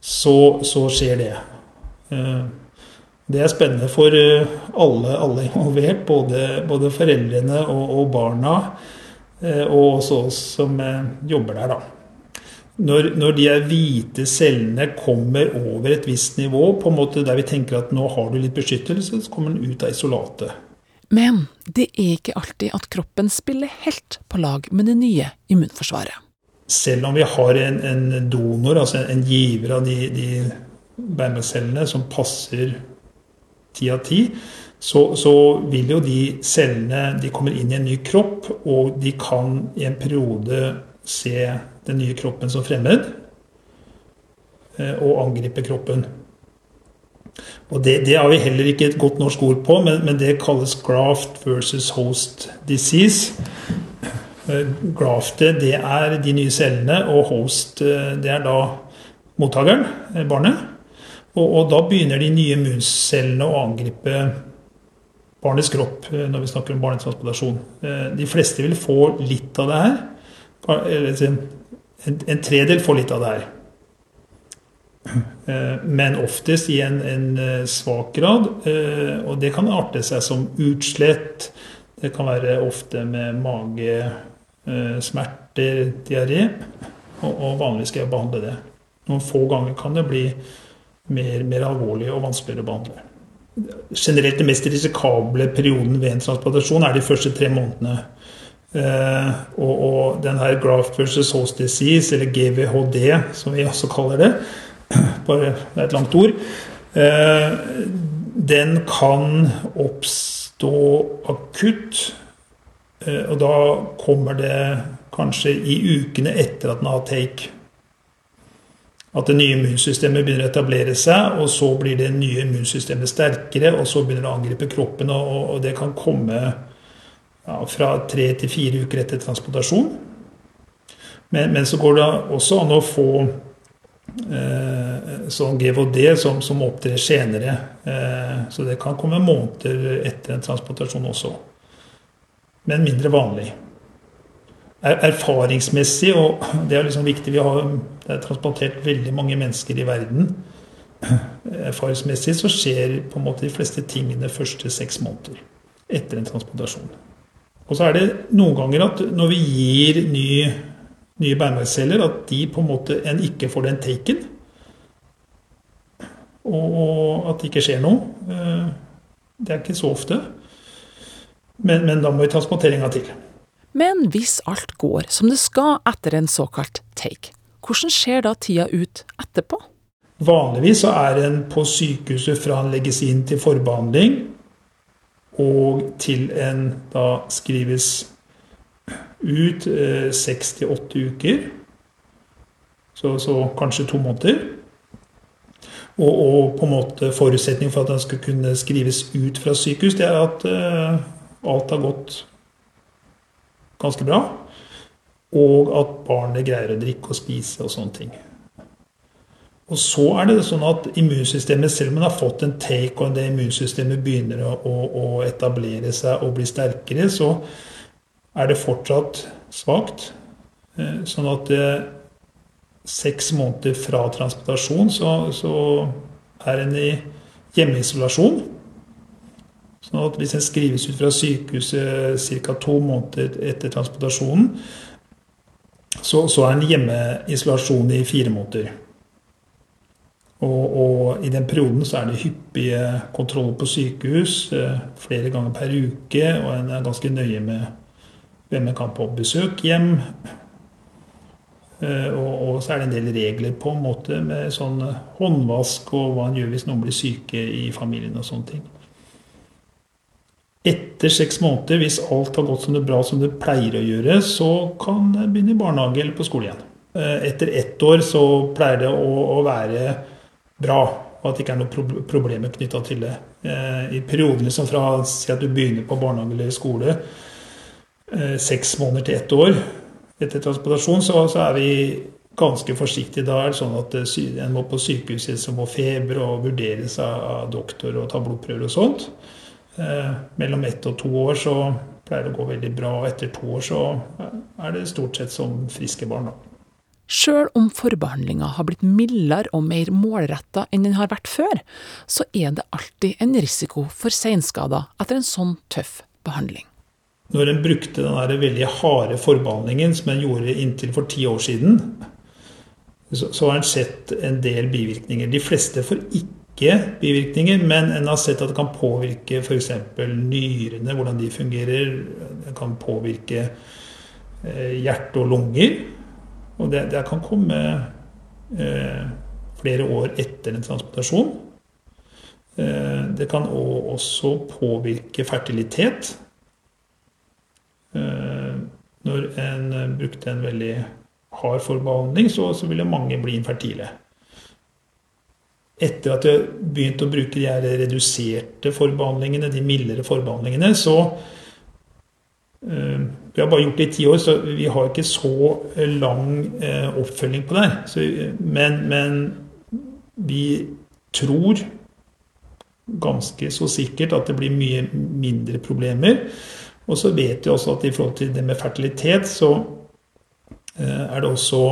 så, 0.00 0.62
så 0.64 0.86
skjer 0.92 1.20
det. 1.20 1.32
Uh, 2.12 2.63
det 3.26 3.40
er 3.40 3.48
spennende 3.48 3.88
for 3.88 4.12
eh, 4.12 4.44
alle, 4.76 5.16
alle 5.16 5.46
involvert, 5.48 6.04
både, 6.06 6.40
både 6.68 6.90
foreldrene 6.92 7.62
og, 7.62 7.84
og, 7.98 8.10
barna, 8.12 8.54
eh, 9.40 9.64
og 9.64 10.00
også 10.00 10.18
oss 10.26 10.40
som 10.58 10.76
eh, 10.80 11.06
jobber 11.30 11.56
der. 11.56 11.72
da. 11.72 11.78
Når, 12.84 13.12
når, 13.16 13.36
de 13.38 13.48
hvite 13.70 14.26
cellene 14.26 14.90
kommer 14.98 15.54
over 15.56 15.94
et 15.94 16.08
visst 16.10 16.36
nivå, 16.42 16.74
på 16.82 16.90
en 16.90 16.98
måte 16.98 17.24
der 17.24 17.38
vi 17.38 17.46
tenker 17.48 17.78
at 17.78 17.94
nå 17.96 18.10
har 18.12 18.30
du 18.32 18.38
litt 18.42 18.56
beskyttelse, 18.56 19.22
så 19.24 19.32
kommer 19.32 19.54
den 19.54 19.72
ut 19.72 19.86
av 19.86 19.94
isolatet. 19.94 20.52
Men 21.14 21.46
det 21.64 21.92
er 21.94 22.16
ikke 22.18 22.34
alltid 22.36 22.74
at 22.76 22.88
kroppen 22.92 23.30
spiller 23.32 23.70
helt 23.86 24.18
på 24.28 24.40
lag 24.42 24.66
med 24.72 24.90
det 24.90 24.98
nye 24.98 25.30
immunforsvaret. 25.52 26.20
Selv 26.66 27.06
om 27.06 27.14
vi 27.16 27.24
har 27.28 27.60
en, 27.60 27.78
en 27.84 28.28
donor, 28.32 28.80
altså 28.82 29.04
en, 29.04 29.22
giver 29.22 29.76
av 29.76 29.84
de, 29.86 30.08
de 30.96 31.86
som 31.86 32.06
passer 32.10 32.74
ti 33.74 33.90
av 33.92 34.04
ti, 34.06 34.26
så, 34.84 35.14
så, 35.16 35.34
vil 35.72 35.94
jo 35.94 36.00
de 36.04 36.18
cellene 36.44 37.14
de 37.20 37.30
kommer 37.32 37.54
inn 37.56 37.72
i 37.72 37.78
en 37.78 37.86
ny 37.88 38.00
kropp, 38.04 38.50
og 38.68 38.98
de 39.00 39.14
kan 39.20 39.62
i 39.80 39.86
en 39.88 39.96
periode 40.00 40.74
se 41.04 41.46
den 41.86 42.00
nye 42.00 42.16
kroppen 42.16 42.52
som 42.52 42.64
fremmed 42.64 43.06
eh, 44.78 44.94
og 45.00 45.22
angripe 45.22 45.64
kroppen. 45.64 46.04
Og 47.72 47.80
det, 47.84 48.02
det, 48.06 48.18
har 48.20 48.28
vi 48.30 48.42
heller 48.44 48.68
ikke 48.70 48.90
et 48.90 48.98
godt 49.00 49.18
norsk 49.18 49.42
ord 49.42 49.64
på, 49.66 49.80
men, 49.86 50.04
men 50.04 50.20
det 50.20 50.36
kalles 50.42 50.76
graft 50.84 51.40
versus 51.46 51.88
host 51.96 52.50
disease. 52.68 53.32
Eh, 54.52 54.68
graftet, 54.96 55.62
det 55.64 55.78
er 55.80 56.18
de 56.20 56.36
nye 56.36 56.52
cellene, 56.52 57.00
og 57.08 57.24
host, 57.32 57.80
eh, 57.80 58.12
det 58.20 58.36
er 58.36 58.44
da 58.44 58.58
mottakeren, 59.40 59.88
barnet. 60.28 60.73
Og, 61.34 61.48
og, 61.48 61.64
da 61.72 61.80
begynner 61.88 62.20
de 62.22 62.28
nye 62.30 62.54
immuncellene 62.54 63.46
å 63.46 63.62
angripe 63.64 64.18
barnets 65.44 65.68
kropp 65.72 66.06
eh, 66.12 66.28
når 66.30 66.40
vi 66.44 66.52
snakker 66.52 66.74
om 66.74 66.82
barnetransplantasjon. 66.84 67.56
Eh, 67.84 68.06
de 68.18 68.26
fleste 68.30 68.62
vil 68.64 68.76
få 68.78 68.98
litt 69.20 69.54
av 69.62 69.66
det 69.70 69.78
her. 69.82 69.94
En, 70.64 71.36
en 72.32 72.40
tredel 72.44 72.78
får 72.84 72.94
litt 73.00 73.12
av 73.14 73.20
det 73.24 73.30
her. 73.34 73.44
Eh, 75.44 75.76
men 75.84 76.20
oftest 76.22 76.66
i 76.72 76.78
en, 76.80 76.98
en 77.04 77.38
svak 77.68 78.14
grad. 78.16 78.44
Og 79.26 79.34
det 79.42 79.50
kan 79.52 79.68
arte 79.68 80.00
seg 80.06 80.22
som 80.24 80.48
utslett. 80.56 81.52
Det 82.00 82.08
kan 82.14 82.24
være 82.30 82.64
ofte 82.64 83.04
med 83.04 83.34
magesmerter, 83.44 85.92
diaré. 86.08 86.48
Og, 87.20 87.32
og 87.34 87.60
vanligvis 87.60 87.88
skal 87.92 88.06
jeg 88.06 88.12
behandle 88.14 88.40
det. 88.46 88.56
Noen 89.10 89.20
få 89.20 89.44
ganger 89.50 89.74
kan 89.76 89.92
det 89.98 90.08
bli 90.08 90.24
mer, 91.12 91.42
mer 91.44 91.66
alvorlig 91.68 92.08
og 92.12 92.22
vanskeligere 92.24 92.64
å 92.64 92.68
behandle. 92.68 93.02
Generelt 93.94 94.38
den 94.40 94.48
mest 94.48 94.66
risikable 94.66 95.46
perioden 95.54 95.98
ved 96.00 96.14
en 96.14 96.22
transplantasjon 96.24 96.86
er 96.86 96.96
de 96.96 97.04
første 97.04 97.32
tre 97.36 97.50
månedene. 97.52 97.98
Eh, 98.74 99.28
og, 99.60 99.74
og 99.88 100.22
den 100.24 100.40
her 100.40 100.56
graft 100.62 100.96
versus 100.98 101.34
host 101.36 101.60
disease, 101.60 102.16
eller 102.16 102.32
GVHD, 102.32 102.96
som 103.36 103.54
vi 103.54 103.66
også 103.68 103.90
kaller 103.92 104.22
det, 104.22 104.30
bare 105.28 105.52
det 105.52 105.82
er 105.82 105.84
et 105.84 105.96
langt 105.98 106.16
ord, 106.18 106.32
eh, 106.96 107.58
den 108.54 108.80
kan 108.88 109.50
oppstå 109.76 110.74
akutt. 111.30 112.00
Eh, 113.04 113.28
og 113.28 113.36
da 113.44 113.54
kommer 114.00 114.40
det 114.40 114.56
kanskje 115.14 115.52
i 115.52 115.78
ukene 116.00 116.32
etter 116.32 116.72
at 116.72 116.80
den 116.80 116.90
har 116.90 117.04
take 117.06 117.52
at 119.14 119.28
det 119.30 119.36
nye 119.38 119.54
immunsystemet 119.54 120.24
begynner 120.26 120.48
å 120.48 120.50
etablere 120.50 120.94
seg, 120.98 121.36
og 121.38 121.46
så 121.50 121.68
blir 121.78 121.98
det 122.00 122.10
nye 122.16 122.42
immunsystemet 122.42 123.10
sterkere, 123.10 123.70
og 123.78 123.86
så 123.86 124.02
begynner 124.02 124.26
det 124.26 124.32
å 124.32 124.38
angripe 124.40 124.68
kroppen. 124.72 125.12
Og, 125.14 125.36
og 125.54 125.60
det 125.62 125.76
kan 125.78 125.94
komme 125.94 126.40
ja, 126.42 127.60
fra 127.70 127.92
tre 128.10 128.32
til 128.40 128.50
fire 128.50 128.82
uker 128.82 129.04
etter 129.04 129.22
transplantasjon. 129.22 129.92
Men, 131.34 131.54
men, 131.54 131.66
så 131.66 131.78
går 131.78 131.98
det 131.98 132.08
også 132.34 132.60
an 132.62 132.74
å 132.74 132.80
få 132.84 133.08
eh, 133.22 135.14
sånn 135.30 135.58
GVD 135.62 136.00
som, 136.18 136.42
som 136.42 136.62
opptrer 136.66 136.98
senere. 136.98 137.54
Eh, 137.86 138.38
så 138.50 138.66
det 138.66 138.80
kan 138.82 138.98
komme 138.98 139.22
måneder 139.22 140.02
etter 140.10 140.34
en 140.34 140.42
transplantasjon 140.42 141.06
også. 141.10 141.32
Men 142.70 142.82
mindre 142.86 143.14
vanlig 143.14 143.52
erfaringsmessig, 144.84 146.12
og 146.16 146.44
det 146.68 146.76
er 146.76 146.84
liksom 146.84 147.06
viktig 147.06 147.32
Vi 147.32 147.40
har 147.40 147.62
det 148.04 148.12
er 148.12 148.20
transportert 148.20 148.82
veldig 148.84 149.14
mange 149.16 149.36
mennesker 149.40 149.78
i 149.80 149.86
verden. 149.88 150.28
Erfaringsmessig 151.70 152.34
så 152.36 152.50
skjer 152.52 152.98
på 153.10 153.20
en 153.20 153.24
måte 153.24 153.46
de 153.46 153.52
fleste 153.52 153.84
tingene 153.88 154.28
første 154.28 154.70
seks 154.70 155.00
måneder 155.00 155.40
etter 155.88 156.18
en 156.18 156.28
transplantasjon. 156.28 156.90
Og 157.64 157.76
så 157.76 157.88
er 157.88 157.96
det 157.96 158.04
noen 158.36 158.56
ganger 158.58 158.84
at 158.84 159.02
når 159.16 159.32
vi 159.32 159.40
gir 159.40 160.02
nye, 160.12 160.52
nye 161.20 161.40
beinmargsceller, 161.40 162.04
at 162.04 162.24
de 162.28 162.44
på 162.52 162.60
en 162.60 162.68
måte 162.68 163.00
en 163.08 163.20
ikke 163.24 163.48
får 163.52 163.68
den 163.68 163.80
taken. 163.84 164.22
Og 166.44 167.30
at 167.30 167.40
det 167.40 167.48
ikke 167.48 167.64
skjer 167.64 167.80
noe. 167.84 168.10
Eh, 168.28 168.66
det 169.40 169.54
er 169.54 169.62
ikke 169.62 169.76
så 169.76 169.92
ofte. 169.96 170.20
Men, 171.64 171.86
men 171.86 172.02
da 172.04 172.12
må 172.12 172.26
vi 172.26 172.32
gang 172.32 172.92
til. 172.92 173.12
Men 173.74 174.06
hvis 174.14 174.38
alt 174.46 174.76
går 174.78 175.08
som 175.10 175.30
det 175.30 175.40
skal 175.42 175.80
etter 175.88 176.14
en 176.14 176.30
såkalt 176.30 176.82
take, 176.94 177.34
hvordan 177.64 177.90
ser 177.90 178.22
da 178.22 178.34
tida 178.38 178.68
ut 178.70 179.02
etterpå? 179.18 179.58
Vanligvis 180.24 180.84
så 180.84 180.92
er 180.94 181.18
en 181.24 181.40
på 181.50 181.64
sykehuset 181.66 182.38
fra 182.38 182.60
en 182.62 182.70
legges 182.70 183.02
inn 183.02 183.24
til 183.26 183.40
forbehandling 183.42 184.20
og 185.42 185.82
til 185.98 186.28
en 186.38 186.68
da 186.92 187.24
skrives 187.34 188.06
ut 189.24 189.66
eh, 189.66 190.12
seks 190.14 190.52
til 190.60 190.70
åtte 190.70 191.06
uker. 191.08 191.40
Så, 192.94 193.16
så, 193.18 193.34
kanskje 193.58 193.88
to 193.90 193.98
måneder. 193.98 194.38
Og, 195.98 196.12
og, 196.12 196.58
på 196.58 196.66
en 196.66 196.70
måte 196.70 197.10
forutsetning 197.12 197.72
for 197.72 197.82
at 197.82 197.90
den 197.90 198.02
skal 198.02 198.20
kunne 198.22 198.54
skrives 198.56 199.02
ut 199.14 199.38
fra 199.38 199.54
sykehus, 199.54 199.96
det 199.98 200.06
er 200.06 200.20
at 200.20 200.46
uh, 200.46 201.02
alt 201.50 201.70
har 201.70 201.82
gått 201.82 202.16
ganske 203.82 204.06
bra. 204.06 204.20
Og 205.34 205.72
at 205.80 205.98
barnet 206.06 206.46
greier 206.46 206.74
å 206.74 206.78
drikke 206.78 207.10
og 207.10 207.18
spise 207.18 207.64
og 207.64 207.72
sånne 207.72 207.98
ting. 207.98 208.14
Og 209.72 209.80
så 209.80 210.04
er 210.20 210.28
det 210.28 210.42
sånn 210.44 210.62
at 210.66 210.90
immunsystemet, 211.00 211.72
selv 211.72 211.94
om 211.94 211.98
man 211.98 212.06
har 212.06 212.18
fått 212.18 212.44
en 212.44 212.58
take, 212.60 212.98
og 213.00 213.14
det 213.16 213.24
immunsystemet 213.30 214.02
begynner 214.04 214.44
å, 214.44 214.74
å, 214.84 215.06
etablere 215.24 215.92
seg 215.96 216.22
og 216.22 216.34
bli 216.36 216.44
sterkere, 216.46 217.08
så 217.10 217.30
er 218.36 218.50
det 218.50 218.60
fortsatt 218.60 219.22
svakt. 219.54 220.10
Eh, 220.76 221.00
sånn 221.08 221.30
at 221.32 221.48
det, 221.48 221.68
seks 222.84 223.32
måneder 223.32 223.72
fra 223.78 224.02
transplantasjon 224.12 224.90
så, 224.92 225.12
så 225.32 225.52
er 226.44 226.66
en 226.66 226.74
i 226.76 226.90
hjemmeisolasjon. 227.56 228.42
Sånn 229.84 230.00
at 230.00 230.16
hvis 230.16 230.32
en 230.36 230.44
skrives 230.44 230.86
ut 230.88 230.96
fra 230.96 231.10
sykehuset 231.12 232.44
ca. 232.46 232.56
to 232.60 232.78
måneder 232.80 233.36
etter 233.50 233.72
transportasjonen, 233.72 234.48
så, 236.00 236.24
så 236.28 236.46
er 236.46 236.56
en 236.56 236.66
hjemmeisolasjon 236.68 237.92
i 237.92 238.00
fire 238.08 238.32
måneder. 238.32 238.72
Og, 240.44 240.76
og, 240.76 241.24
i 241.24 241.30
den 241.32 241.46
perioden 241.48 241.84
så 241.86 242.00
er 242.00 242.10
det 242.10 242.22
hyppige 242.24 242.80
kontroller 243.14 243.54
på 243.56 243.68
sykehus 243.70 244.52
eh, 244.52 244.80
flere 245.00 245.30
ganger 245.32 245.52
per 245.54 245.72
uke, 245.72 246.24
og 246.42 246.50
en 246.58 246.72
er 246.74 246.84
ganske 246.84 247.12
nøye 247.12 247.40
med 247.40 247.62
hvem 248.52 248.68
en 248.68 248.76
kan 248.76 248.92
på 248.96 249.06
besøk 249.16 249.62
hjem. 249.64 249.94
Eh, 251.80 252.10
og, 252.10 252.32
og, 252.48 252.62
så 252.62 252.74
er 252.74 252.82
det 252.82 252.88
en 252.88 252.96
del 252.96 253.12
regler 253.14 253.56
på 253.60 253.72
en 253.72 253.82
måte 253.84 254.20
med 254.24 254.52
sånn 254.52 254.82
håndvask 255.18 255.92
og 255.96 256.16
hva 256.16 256.28
en 256.28 256.38
gjør 256.40 256.52
hvis 256.52 256.68
noen 256.68 256.84
blir 256.84 256.96
syke 256.96 257.40
i 257.40 257.68
familien 257.72 258.18
og 258.18 258.26
sånne 258.26 258.50
ting. 258.52 258.64
Etter 260.64 261.12
seks 261.12 261.42
måneder, 261.44 261.76
hvis 261.82 261.98
alt 262.08 262.36
har 262.36 262.46
gått 262.48 262.62
som 262.64 262.76
det 262.76 262.86
bra 262.88 263.02
som 263.04 263.20
det 263.20 263.34
pleier 263.42 263.74
å 263.76 263.82
gjøre, 263.84 264.20
så 264.24 264.50
kan 264.80 265.10
det 265.12 265.26
begynne 265.34 265.52
i 265.52 265.60
barnehage 265.60 266.00
eller 266.00 266.16
på 266.16 266.24
skole 266.24 266.48
igjen. 266.48 266.62
Eh, 266.96 267.26
etter 267.28 267.52
ett 267.52 267.82
år 267.82 268.00
så 268.06 268.22
pleier 268.56 268.80
det 268.86 268.88
å, 268.88 269.10
å 269.34 269.42
være 269.44 269.92
bra, 270.64 270.80
og 271.20 271.28
at 271.28 271.36
det 271.36 271.44
ikke 271.44 271.56
er 271.56 271.60
noen 271.60 272.00
problemer 272.08 272.54
knytta 272.54 272.80
til 272.86 273.04
det. 273.04 273.12
Eh, 273.44 273.92
I 273.98 274.02
perioden 274.08 274.48
liksom 274.48 274.70
fra 274.70 274.86
si 275.08 275.28
at 275.34 275.44
du 275.44 275.50
begynner 275.52 275.84
på 275.88 276.00
barnehage 276.00 276.38
eller 276.38 276.56
skole, 276.56 276.96
eh, 278.14 278.36
seks 278.40 278.78
måneder 278.80 279.04
til 279.10 279.20
ett 279.20 279.36
år 279.36 279.54
etter 280.24 280.40
transportasjon, 280.40 281.04
så, 281.04 281.26
så 281.28 281.44
er 281.44 281.56
vi 281.58 281.70
ganske 282.40 282.76
forsiktige. 282.78 283.26
Da 283.26 283.42
er 283.42 283.52
det 283.52 283.60
sånn 283.60 283.76
at 283.78 283.94
en 284.00 284.54
må 284.54 284.64
på 284.70 284.80
sykehuset 284.80 285.36
som 285.40 285.58
må 285.58 285.68
feber 285.70 286.22
og 286.24 286.46
vurderes 286.48 286.96
av 287.02 287.50
doktor 287.52 288.00
og 288.00 288.08
ta 288.12 288.22
blodprøver 288.22 288.64
og 288.64 288.72
sånt. 288.72 289.08
Eh, 289.76 290.10
mellom 290.38 290.64
ett 290.64 290.86
og 290.86 290.98
to 291.00 291.10
år 291.24 291.38
så 291.38 291.54
pleier 292.06 292.28
det 292.28 292.34
å 292.34 292.36
gå 292.36 292.48
veldig 292.52 292.72
bra, 292.76 292.90
og 293.00 293.06
etter 293.08 293.30
to 293.34 293.56
år 293.56 293.64
så 293.64 293.78
er 294.62 294.74
det 294.74 294.84
stort 294.90 295.18
sett 295.18 295.32
som 295.34 295.64
friske 295.72 296.06
barn. 296.06 296.30
da. 296.30 296.34
Sjøl 297.10 297.50
om 297.58 297.66
forbehandlinga 297.74 298.46
har 298.56 298.64
blitt 298.68 298.84
mildere 298.84 299.50
og 299.52 299.66
mer 299.66 299.90
målretta 299.92 300.64
enn 300.72 300.86
den 300.86 300.96
har 300.96 301.10
vært 301.10 301.28
før, 301.28 301.60
så 302.06 302.24
er 302.32 302.54
det 302.56 302.64
alltid 302.72 303.20
en 303.20 303.34
risiko 303.36 303.84
for 303.90 304.14
seinskader 304.14 304.86
etter 305.02 305.18
en 305.18 305.26
sånn 305.26 305.56
tøff 305.74 305.98
behandling. 306.24 306.64
Når 307.34 307.50
en 307.50 307.60
brukte 307.64 308.04
den 308.04 308.40
veldig 308.40 308.70
harde 308.78 309.18
forbehandlingen 309.20 309.94
som 309.96 310.12
en 310.12 310.22
gjorde 310.22 310.54
inntil 310.54 310.94
for 310.94 311.08
ti 311.10 311.26
år 311.26 311.40
siden, 311.42 311.80
så, 313.12 313.32
så 313.32 313.50
har 313.50 313.60
en 313.60 313.66
sett 313.66 314.12
en 314.22 314.40
del 314.44 314.70
bivirkninger. 314.72 315.28
De 315.32 315.42
fleste 315.42 315.84
får 315.84 316.06
ikke 316.12 316.43
bivirkninger, 316.56 317.62
men 317.66 317.90
en 317.92 318.06
har 318.08 318.18
sett 318.20 318.42
at 318.42 318.50
det 318.52 318.56
kan 318.56 318.72
påvirke 318.74 319.40
f.eks. 319.42 319.70
nyrene, 319.98 320.94
hvordan 320.94 321.18
de 321.18 321.30
fungerer. 321.30 321.96
Det 322.44 322.54
kan 322.58 322.76
påvirke 322.80 323.48
eh, 324.44 324.74
hjerte 324.78 325.22
og 325.22 325.32
lunger. 325.32 325.78
Og 326.58 326.70
det, 326.70 326.86
det 326.92 327.02
kan 327.08 327.22
komme 327.24 327.60
eh, 328.58 329.02
flere 329.60 329.88
år 329.88 330.14
etter 330.20 330.54
en 330.54 330.62
transportasjon. 330.62 331.32
Eh, 332.56 333.02
det 333.18 333.28
kan 333.30 333.48
også 333.50 334.36
påvirke 334.60 335.24
fertilitet. 335.26 336.14
Eh, 337.94 338.54
når 339.04 339.26
en 339.38 339.72
eh, 339.72 339.98
brukte 339.98 340.30
en 340.30 340.42
veldig 340.42 340.74
hard 341.42 341.60
forbehandling, 341.60 342.30
så, 342.30 342.52
så 342.54 342.66
ville 342.66 342.86
mange 342.86 343.18
bli 343.22 343.36
infertile. 343.36 343.88
Etter 345.82 346.12
at 346.14 346.26
jeg 346.28 346.42
begynte 346.74 347.06
å 347.06 347.10
bruke 347.10 347.34
de 347.34 347.48
her 347.48 347.64
reduserte 347.80 348.70
forbehandlingene, 348.74 349.50
de 349.50 349.62
mildere 349.64 350.04
forbehandlingene, 350.06 350.70
så 350.78 350.98
uh, 352.62 353.00
Vi 353.34 353.42
har 353.42 353.48
bare 353.50 353.64
gjort 353.64 353.80
det 353.80 353.88
i 353.88 353.94
ti 353.96 354.04
år, 354.06 354.18
så 354.22 354.36
vi 354.46 354.68
har 354.70 354.90
ikke 354.90 355.02
så 355.02 355.32
lang 355.98 356.28
uh, 356.62 356.94
oppfølging 357.02 357.42
på 357.48 357.56
det. 357.58 357.70
Så, 357.90 358.04
men, 358.38 358.84
men, 358.88 359.24
vi 360.14 360.68
tror 361.10 361.58
ganske 363.02 363.50
så 363.50 363.66
sikkert 363.66 364.12
at 364.14 364.28
det 364.30 364.36
blir 364.38 364.54
mye 364.54 364.84
mindre 364.94 365.58
problemer. 365.58 366.28
Og 366.86 366.98
så 367.00 367.10
vet 367.16 367.42
vi 367.42 367.50
også 367.50 367.74
at 367.74 367.84
i 367.88 367.90
forhold 367.90 368.14
til 368.20 368.30
det 368.34 368.44
med 368.44 368.60
fertilitet, 368.60 369.26
så 369.28 369.50
eh, 370.78 371.04
er 371.16 371.20
det 371.20 371.30
også 371.30 371.62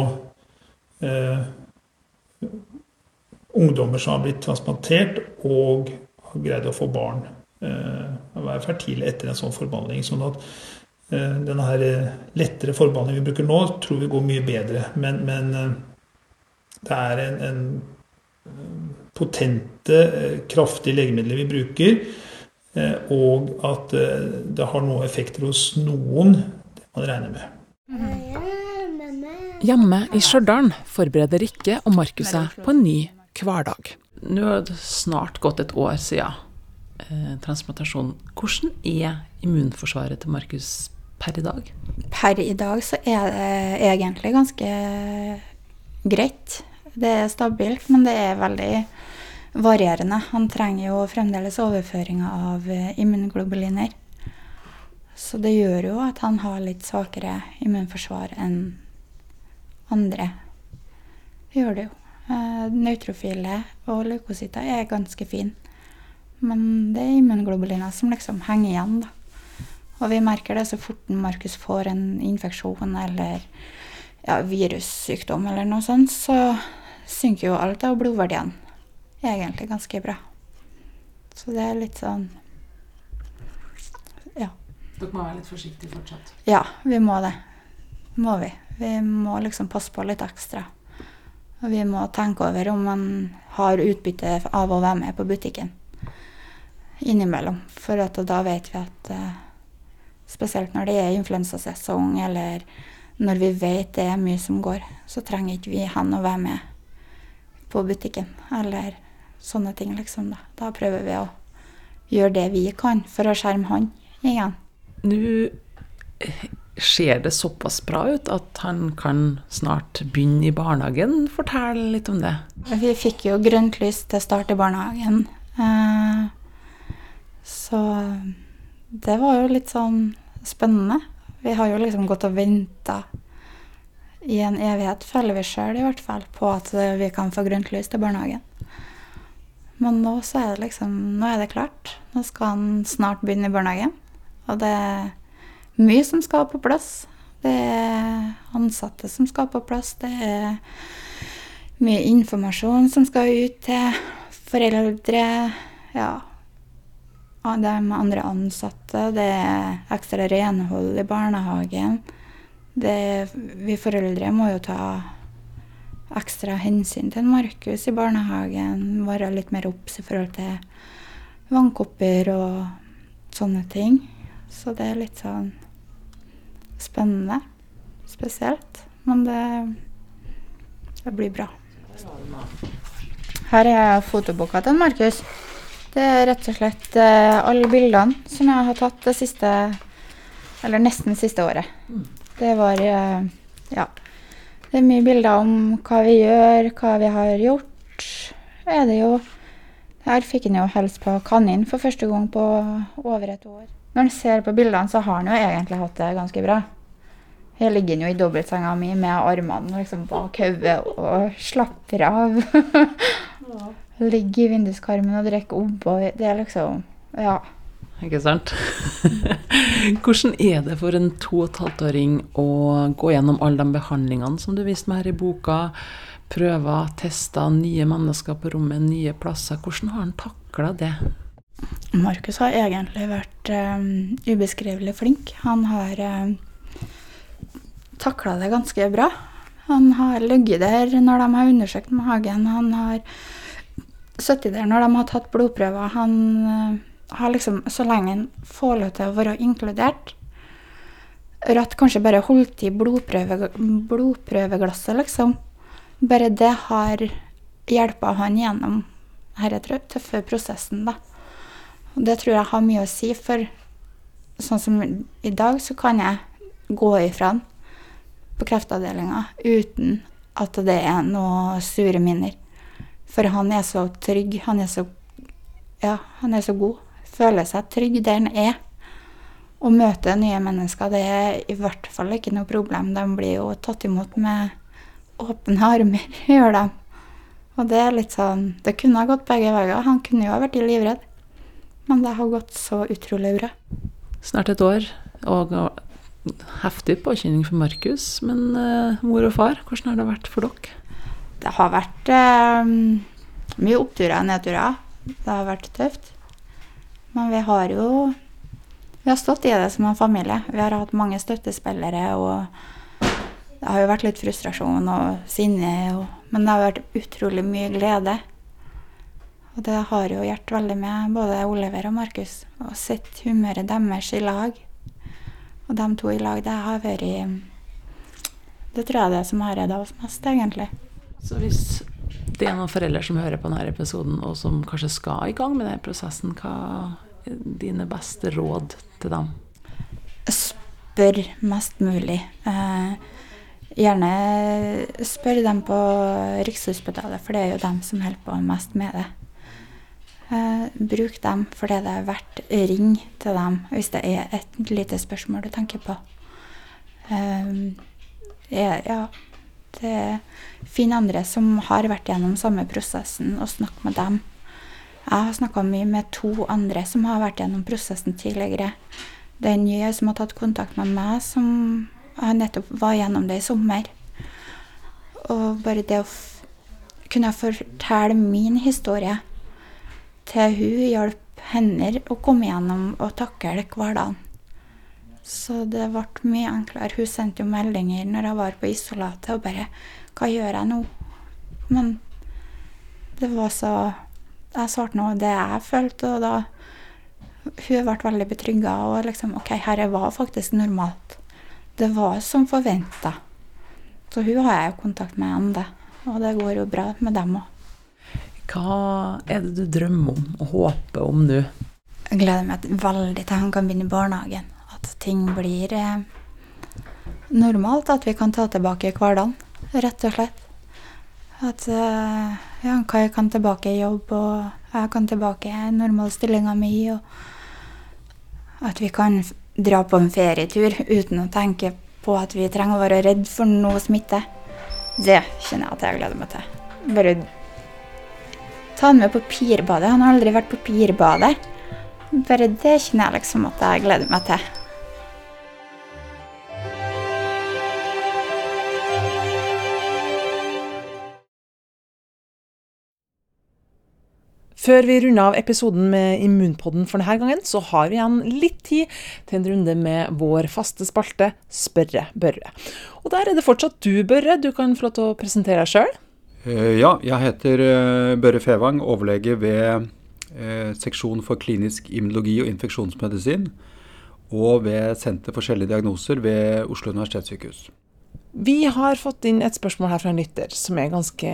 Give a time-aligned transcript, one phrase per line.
[3.59, 5.93] ungdommer som har blitt transplantert og
[6.33, 7.25] har greid å få barn.
[7.63, 8.07] Eh,
[8.39, 10.03] å være fertile etter en sånn forbehandling.
[10.07, 10.41] Sånn at
[11.15, 12.11] eh, denne her eh,
[12.41, 14.89] lettere forbehandlingen vi bruker nå, tror vi går mye bedre.
[14.99, 15.53] Men, men
[16.83, 17.63] det er en, en
[19.15, 20.03] potente,
[20.51, 22.05] kraftige legemidler vi bruker
[22.73, 26.31] Eh, og at det har noen effekter hos noen,
[26.73, 27.45] det man regner med.
[29.61, 32.97] Hjemme i Stjørdal forbereder Rikke og Markus seg på en ny
[33.41, 33.95] hverdag.
[34.23, 36.37] Nå har det snart gått et år siden
[37.07, 38.15] eh, transplantasjonen.
[38.39, 40.91] Hvordan er immunforsvaret til Markus
[41.23, 41.73] per i dag?
[42.13, 44.69] Per i dag så er det egentlig ganske
[46.03, 46.61] greit.
[46.93, 48.73] Det er stabilt, men det er veldig
[49.53, 50.21] varierende.
[50.31, 53.91] Han trenger jo fremdeles overføringer av eh, immunglobuliner.
[55.17, 58.79] Så det gjør jo at han har litt svakere immunforsvar enn
[59.93, 60.31] andre.
[61.53, 62.02] Det gjør det jo.
[62.33, 65.53] Eh, Nøytrofile og leukocytter er ganske fine.
[66.43, 69.11] Men det er immunglobuliner som liksom henger igjen, da.
[70.03, 73.45] Og vi merker det så fort Markus får en infeksjon eller
[74.27, 76.57] ja, virussykdom eller noe sånt, så
[77.07, 78.51] synker jo alt av blodverdiene
[79.23, 80.17] egentlig ganske bra.
[81.35, 82.27] Så det er litt sånn
[84.35, 84.49] Ja.
[84.99, 86.35] Dere må være litt forsiktige fortsatt?
[86.49, 87.33] Ja, vi må det.
[88.17, 88.51] Må vi.
[88.79, 90.65] Vi må liksom passe på litt ekstra.
[91.63, 93.05] Og vi må tenke over om man
[93.57, 95.71] har utbytte av å være med på butikken
[97.03, 97.61] innimellom.
[97.69, 99.31] For da vet vi at uh,
[100.27, 102.65] spesielt når det er influensasesong, eller
[103.23, 106.43] når vi vet det er mye som går, så trenger ikke vi hen å være
[106.43, 106.59] med
[107.73, 108.29] på butikken.
[108.55, 108.97] Eller
[109.43, 110.31] sånne ting, liksom.
[110.33, 110.43] Da.
[110.59, 111.27] da prøver vi å
[112.13, 113.91] gjøre det vi kan for å skjerme han
[114.23, 114.57] igjen.
[115.03, 115.19] Nå
[116.85, 121.29] ser det såpass bra ut at han kan snart begynne i barnehagen.
[121.33, 122.35] Fortell litt om det.
[122.83, 125.25] Vi fikk jo grønt lys til start i barnehagen.
[125.57, 126.27] Eh,
[127.47, 127.83] så
[128.93, 130.13] det var jo litt sånn
[130.47, 131.01] spennende.
[131.43, 133.03] Vi har jo liksom gått og venta
[134.23, 137.73] i en evighet, føler vi sjøl i hvert fall, på at vi kan få grønt
[137.75, 138.43] lys til barnehagen.
[139.83, 141.97] Men nå så er det liksom Nå er det klart.
[142.15, 143.91] Nå skal han snart begynne i barnehagen.
[144.47, 145.11] Og det er
[145.81, 147.07] mye som skal på plass.
[147.43, 149.95] Det er ansatte som skal på plass.
[150.01, 150.59] Det er
[151.83, 154.03] mye informasjon som skal ut til
[154.53, 155.25] foreldre.
[155.97, 156.13] Ja.
[157.43, 159.09] De andre ansatte.
[159.17, 161.99] Det er ekstra renhold i barnehagen.
[162.75, 164.79] Det, vi foreldre må jo ta
[166.17, 169.03] ekstra hensyn til Markus i barnehagen.
[169.09, 170.55] Være litt mer obs i forhold til
[171.53, 173.99] vannkopper og sånne ting.
[174.53, 175.51] Så det er litt sånn
[176.83, 177.41] spennende.
[178.11, 178.83] Spesielt.
[179.09, 179.43] Men det,
[181.05, 181.49] det blir bra.
[183.53, 185.21] Her er fotoboka til Markus.
[185.93, 189.49] Det er rett og slett uh, alle bildene som jeg har tatt det siste
[190.65, 191.69] Eller nesten siste året.
[192.39, 193.27] Det var uh,
[193.75, 193.85] ja,
[194.71, 195.53] det er mye bilder om
[195.85, 198.07] hva vi gjør, hva vi har gjort.
[198.65, 199.13] Er det jo
[200.07, 202.43] Her fikk han jo hilse på kanin for første gang på
[203.05, 203.69] over et år.
[203.93, 206.61] Når en ser på bildene, så har han jo egentlig hatt det ganske bra.
[207.61, 212.39] Jeg ligger jo i dobbeltsenga mi med armene liksom bak hodet og slapper av.
[214.03, 216.09] Ligger i vinduskarmen og drikker O'boy.
[216.17, 216.83] Det er liksom
[217.19, 217.41] Ja.
[218.03, 218.51] Ikke sant?
[220.03, 222.47] Hvordan er det for en to og et halvt åring å
[222.99, 225.59] gå gjennom alle de behandlingene som du viste meg her i boka?
[226.33, 229.61] Prøver, tester, nye mennesker på rommet, nye plasser.
[229.63, 230.95] Hvordan har han takla det?
[231.93, 233.87] Markus har egentlig vært um,
[234.25, 235.35] ubeskrivelig flink.
[235.43, 236.33] Han har um,
[238.01, 239.11] takla det ganske bra.
[239.69, 242.49] Han har ligget der når de har undersøkt magen.
[242.49, 243.03] Han har
[244.19, 245.93] sittet der når de har tatt blodprøver.
[245.99, 246.81] Han uh,
[247.21, 250.17] har liksom, så lenge han får lov til å være inkludert
[251.43, 253.49] Ratt kanskje bare holdt i blodprøve,
[253.91, 255.35] blodprøveglasset, liksom.
[255.99, 257.03] Bare det har
[257.67, 258.77] hjelpa han gjennom
[259.41, 260.95] denne tøffe prosessen, da.
[261.95, 263.45] Og det tror jeg har mye å si, for
[264.43, 266.21] sånn som i dag, så kan jeg
[266.73, 267.43] gå ifra han
[268.39, 270.01] på kreftavdelinga uten
[270.41, 272.33] at det er noe sure minner.
[273.13, 274.87] For han er så trygg, han er så
[275.83, 276.79] Ja, han er så god
[277.13, 278.59] føler seg trygg der han er.
[279.63, 282.93] Å møte nye mennesker, det er i hvert fall ikke noe problem.
[282.97, 284.51] De blir jo tatt imot med
[285.23, 286.65] åpne armer, gjør de.
[287.61, 289.85] Og det er litt sånn Det kunne ha gått begge veier.
[289.85, 291.03] Han kunne jo ha vært livredd.
[291.93, 293.49] Men det har gått så utrolig bra.
[294.25, 294.87] Snart et år,
[295.29, 295.51] og
[296.63, 298.07] heftig påkjenning for Markus.
[298.25, 300.73] Men uh, mor og far, hvordan har det vært for dere?
[301.43, 302.71] Det har vært uh,
[303.61, 304.81] mye oppturer og nedturer.
[305.05, 306.15] Det har vært tøft.
[307.13, 307.87] Men vi har jo
[309.03, 310.41] Vi har stått i det som en familie.
[310.49, 312.47] Vi har hatt mange støttespillere, og
[313.61, 317.69] det har jo vært litt frustrasjon og sinne, og, men det har vært utrolig mye
[317.75, 318.15] glede.
[319.53, 322.43] Og det har jo hjulpet veldig med både Oliver og Markus.
[322.65, 324.57] Å sette humøret deres i lag.
[325.69, 327.43] Og de to i lag, det har vært
[328.73, 330.71] Det tror jeg er det som har redda oss mest, egentlig.
[331.21, 331.83] Så hvis
[332.39, 335.55] det er noen foreldre som hører på denne episoden, og som kanskje skal i gang
[335.57, 336.55] med denne prosessen, hva
[337.29, 339.29] er dine beste råd til dem?
[340.33, 342.19] Spør mest mulig.
[342.49, 342.95] Eh,
[343.77, 344.13] gjerne
[345.05, 345.79] spør dem på
[346.49, 349.11] Rikshospitalet, for det er jo dem som holder på mest med det.
[350.33, 352.41] Eh, bruk dem for det det er verdt.
[352.49, 355.97] Ring til dem hvis det er et lite spørsmål du tenker på.
[357.13, 357.73] Eh,
[358.53, 359.09] ja,
[359.81, 360.21] det
[360.65, 364.21] Finn andre som har vært gjennom samme prosessen, og snakk med dem.
[365.03, 368.73] Jeg har snakka mye med to andre som har vært gjennom prosessen tidligere.
[369.43, 371.89] Det er en nye som har tatt kontakt med meg, som
[372.23, 373.91] nettopp var gjennom det i sommer.
[375.29, 376.09] Og bare det å
[377.13, 379.19] kunne fortelle min historie
[380.29, 384.19] til hun hjalp henne å komme gjennom og takle hverdagen.
[385.23, 386.95] Så det ble mye enklere.
[386.97, 389.69] Hun sendte jo meldinger når jeg var på isolatet og bare
[390.19, 390.81] Hva gjør jeg nå?
[391.71, 391.93] Men
[393.21, 393.73] det var så
[394.53, 396.33] Jeg svarte nå det jeg følte, og da
[397.45, 401.17] Hun ble veldig betrygga og liksom OK, dette var faktisk normalt.
[401.79, 403.15] Det var som forventa.
[404.13, 405.65] Så hun har jeg jo kontakt med ennå,
[406.05, 407.52] og det går jo bra med dem òg.
[408.53, 411.39] Hva er det du drømmer om og håper om nå?
[412.11, 416.03] Jeg gleder meg veldig til han kan begynne i barnehagen at ting blir eh,
[417.33, 417.89] normalt.
[417.89, 419.33] At vi kan ta tilbake hverdagen,
[419.73, 420.43] rett og slett.
[421.41, 422.37] At eh,
[422.67, 426.75] ja, Kai kan tilbake i jobb, og jeg kan tilbake i normalstillinga mi.
[426.93, 429.23] Og at vi kan
[429.57, 431.73] dra på en ferietur uten å tenke
[432.05, 434.21] på at vi trenger å være redd for noe smitte.
[435.01, 436.51] Det kjenner jeg at jeg gleder meg til.
[436.93, 437.17] Bare
[438.83, 439.93] ta han med på pirbadet.
[439.93, 441.37] Han har aldri vært på pirbadet.
[442.27, 444.43] Bare det kjenner jeg liksom at jeg gleder meg til.
[454.63, 458.61] Før vi runder av episoden med Immunpodden for denne gangen, så har vi igjen litt
[458.67, 458.91] tid
[459.31, 462.51] til en runde med vår faste spalte Spørre Børre.
[463.03, 464.39] Og der er det fortsatt du, Børre.
[464.43, 465.95] Du kan få lov til å presentere deg sjøl.
[466.45, 469.89] Eh, ja, jeg heter eh, Børre Fevang, overlege ved
[470.35, 473.51] eh, seksjon for klinisk immunologi og infeksjonsmedisin.
[474.33, 477.67] Og ved Senter for sjeldne diagnoser ved Oslo universitetssykehus.
[478.33, 481.33] Vi har fått inn et spørsmål her fra en lytter som er ganske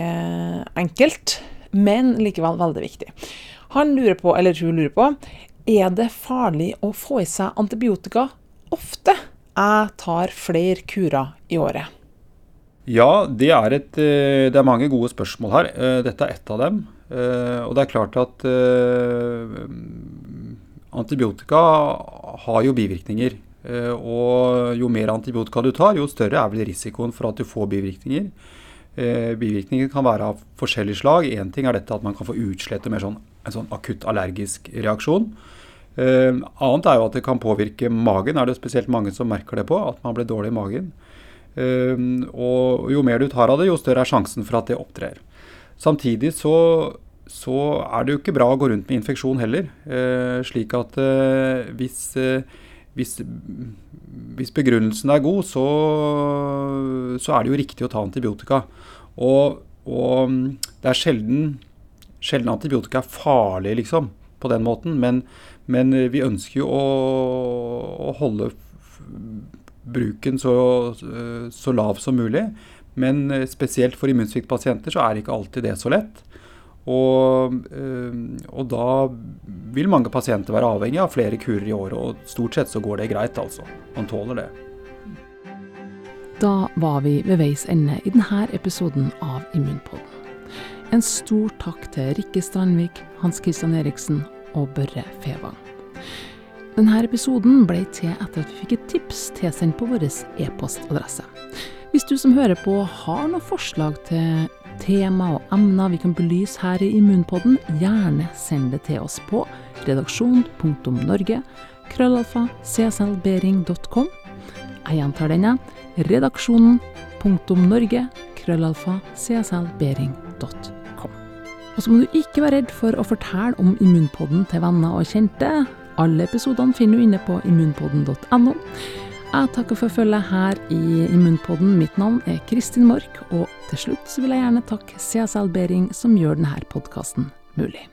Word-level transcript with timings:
enkelt 0.77 1.39
men 1.71 2.15
likevel 2.21 2.57
veldig 2.59 2.83
viktig. 2.83 3.13
Han 3.75 3.93
lurer 3.95 4.17
på, 4.17 4.33
eller 4.37 4.57
hun 4.61 4.79
lurer 4.79 4.93
på, 4.93 5.09
er 5.69 5.93
det 5.93 6.09
farlig 6.13 6.73
å 6.81 6.91
få 6.95 7.21
i 7.21 7.29
seg 7.29 7.57
antibiotika 7.61 8.29
ofte? 8.73 9.15
Jeg 9.59 9.93
tar 9.99 10.33
flere 10.33 10.85
kurer 10.87 11.35
i 11.51 11.59
året. 11.61 11.98
Ja, 12.89 13.27
det 13.29 13.51
er, 13.53 13.73
et, 13.75 13.97
eh, 14.01 14.49
det 14.49 14.57
er 14.57 14.65
mange 14.65 14.87
gode 14.89 15.11
spørsmål 15.11 15.51
her. 15.53 15.67
Eh, 15.75 15.99
dette 16.05 16.25
er 16.25 16.33
ett 16.33 16.49
av 16.49 16.57
dem. 16.63 16.79
Eh, 17.11 17.61
og 17.67 17.75
det 17.77 17.83
er 17.83 17.91
klart 17.91 18.17
at 18.17 18.45
antibiotika 20.89 21.61
har 22.45 22.63
jo 22.65 22.73
bivirkninger. 22.73 23.37
Og 23.99 24.77
jo 24.79 24.87
mer 24.87 25.11
antibiotika 25.11 25.61
du 25.61 25.73
tar, 25.75 25.97
jo 25.99 26.07
større 26.07 26.39
er 26.39 26.49
vel 26.49 26.63
risikoen 26.65 27.11
for 27.13 27.27
at 27.29 27.37
du 27.37 27.43
får 27.43 27.67
bivirkninger. 27.69 28.29
Bivirkninger 29.37 29.91
kan 29.91 30.07
være 30.07 30.31
av 30.31 30.39
forskjellig 30.57 30.95
slag. 30.97 31.27
Én 31.27 31.51
ting 31.53 31.67
er 31.67 31.75
dette 31.75 31.93
at 31.93 32.01
man 32.01 32.15
kan 32.15 32.25
få 32.25 32.37
utslett 32.39 32.87
og 32.87 32.95
mer 32.95 33.03
sånn, 33.03 33.19
en 33.45 33.53
sånn 33.53 33.67
akutt 33.75 34.07
allergisk 34.09 34.71
reaksjon. 34.73 35.27
Annet 35.99 36.87
er 36.87 36.97
jo 36.97 37.05
at 37.05 37.19
det 37.19 37.25
kan 37.27 37.43
påvirke 37.43 37.91
magen. 37.91 38.39
Er 38.39 38.47
det 38.47 38.57
spesielt 38.57 38.87
mange 38.89 39.11
som 39.11 39.29
merker 39.29 39.59
det 39.59 39.67
på, 39.69 39.77
at 39.77 39.99
man 40.07 40.15
blir 40.15 40.25
dårlig 40.25 40.55
i 40.55 40.57
magen. 40.57 40.91
Og 41.57 42.89
jo 42.93 43.01
mer 43.03 43.19
du 43.19 43.27
tar 43.31 43.51
av 43.51 43.59
det, 43.59 43.69
jo 43.69 43.77
større 43.79 44.05
er 44.05 44.09
sjansen 44.09 44.45
for 44.47 44.59
at 44.59 44.69
det 44.69 44.77
opptrer. 44.79 45.17
Samtidig 45.79 46.33
så, 46.37 46.53
så 47.27 47.59
er 47.87 48.05
det 48.05 48.13
jo 48.13 48.21
ikke 48.21 48.35
bra 48.35 48.49
å 48.51 48.57
gå 48.59 48.69
rundt 48.71 48.89
med 48.89 49.01
infeksjon 49.01 49.41
heller. 49.41 49.69
slik 50.47 50.75
at 50.77 50.99
hvis 51.79 52.01
hvis, 52.99 53.15
hvis, 54.37 54.51
begrunnelsen 54.55 55.11
er 55.13 55.23
god, 55.23 55.43
så, 55.47 55.65
så, 57.21 57.33
er 57.35 57.45
det 57.45 57.51
jo 57.51 57.59
riktig 57.61 57.85
å 57.85 57.91
ta 57.91 58.01
antibiotika. 58.03 58.63
Og, 59.19 59.61
og 59.87 60.33
det 60.81 60.91
er 60.91 60.97
sjelden, 60.97 61.43
sjelden, 62.19 62.51
antibiotika 62.53 63.01
er 63.01 63.11
farlig, 63.13 63.77
liksom, 63.83 64.11
på 64.41 64.51
den 64.51 64.65
måten. 64.67 64.97
Men, 65.01 65.23
men 65.71 65.93
vi 66.11 66.25
ønsker 66.25 66.63
jo 66.63 66.71
å, 66.73 66.83
å 68.09 68.15
holde 68.19 68.51
bruken 69.93 70.39
så, 70.41 70.53
så, 71.51 71.73
lav 71.75 72.01
som 72.01 72.17
mulig. 72.19 72.45
Men 72.99 73.29
spesielt 73.47 73.95
for 73.99 74.11
immunsviktpasienter 74.11 74.93
så 74.93 75.03
er 75.05 75.21
ikke 75.21 75.35
alltid 75.35 75.67
det 75.69 75.75
så 75.79 75.91
lett. 75.93 76.23
Og, 76.89 77.53
eh, 77.69 78.15
og, 78.49 78.65
da 78.71 78.87
vil 79.75 79.91
mange 79.91 80.09
pasienter 80.13 80.55
være 80.55 80.71
avhengig 80.77 81.01
av 81.03 81.13
flere 81.13 81.37
kurer 81.41 81.67
i 81.67 81.75
året, 81.75 81.97
og 81.97 82.29
stort 82.29 82.57
sett 82.57 82.71
så 82.71 82.81
går 82.81 83.03
det 83.03 83.11
greit, 83.13 83.37
altså. 83.37 83.67
Man 83.97 84.09
tåler 84.09 84.41
det. 84.41 84.49
Da 86.39 86.69
var 86.79 87.01
vi 87.03 87.19
ved 87.27 87.41
veis 87.41 87.65
ende 87.69 87.99
i 88.05 88.13
denne 88.15 88.47
episoden 88.55 89.11
av 89.21 89.43
Immunpodden. 89.53 90.17
En 90.95 91.03
stor 91.05 91.51
takk 91.61 91.91
til 91.93 92.15
Rikke 92.17 92.41
Strandvik, 92.41 93.03
Hans 93.21 93.43
Christian 93.43 93.75
Eriksen 93.77 94.23
og 94.57 94.71
Børre 94.73 95.05
Fevang. 95.21 95.68
Denne 96.79 97.01
episoden 97.03 97.65
ble 97.67 97.81
til 97.91 98.13
etter 98.13 98.39
at 98.39 98.51
vi 98.53 98.61
fikk 98.61 98.73
et 98.77 98.83
tips 98.87 99.25
tilsendt 99.35 99.75
på 99.75 99.83
vår 99.89 100.05
e-postadresse. 100.39 101.25
Hvis 101.91 102.05
du 102.07 102.13
som 102.15 102.31
hører 102.37 102.55
på 102.63 102.71
har 102.87 103.25
noen 103.27 103.43
forslag 103.43 103.97
til 104.07 104.45
tema 104.79 105.33
og 105.35 105.41
emner 105.51 105.91
vi 105.91 105.99
kan 105.99 106.13
belyse 106.15 106.55
her 106.61 106.79
i 106.79 106.93
Immunpodden, 106.95 107.57
gjerne 107.81 108.29
send 108.31 108.71
det 108.71 108.85
til 108.87 109.03
oss 109.03 109.19
på 109.27 109.43
redaksjon.norge 109.89 111.41
krøllalfa 111.91 112.45
cslbering.com. 112.63 114.07
Jeg 114.87 115.01
gjentar 115.01 115.33
denne 115.33 115.57
redaksjonen.norge 116.07 118.05
krøllalfa 118.39 118.95
cslbering.com. 119.19 121.11
Og 121.75 121.83
så 121.83 121.91
må 121.91 122.05
du 122.05 122.07
ikke 122.15 122.45
være 122.45 122.61
redd 122.61 122.71
for 122.71 122.95
å 122.95 123.03
fortelle 123.03 123.59
om 123.59 123.75
Immunpodden 123.83 124.47
til 124.47 124.63
venner 124.63 124.95
og 124.95 125.11
kjente. 125.11 125.67
Alle 125.99 126.23
episodene 126.23 126.73
finner 126.73 126.97
du 126.97 127.03
inne 127.03 127.19
på 127.27 127.41
immunpodden.no. 127.43 128.55
Jeg 129.29 129.49
takker 129.53 129.77
for 129.77 129.93
følget 129.93 130.25
her 130.31 130.57
i 130.73 131.03
Immunpodden. 131.05 131.75
Mitt 131.77 131.99
navn 132.01 132.21
er 132.25 132.39
Kristin 132.49 132.87
Mork, 132.89 133.19
og 133.29 133.45
til 133.69 133.83
slutt 133.83 134.15
vil 134.17 134.33
jeg 134.33 134.41
gjerne 134.41 134.63
takke 134.71 134.97
CSL 134.97 135.51
Behring, 135.53 135.91
som 135.93 136.17
gjør 136.17 136.39
denne 136.39 136.63
podkasten 136.71 137.29
mulig. 137.59 137.85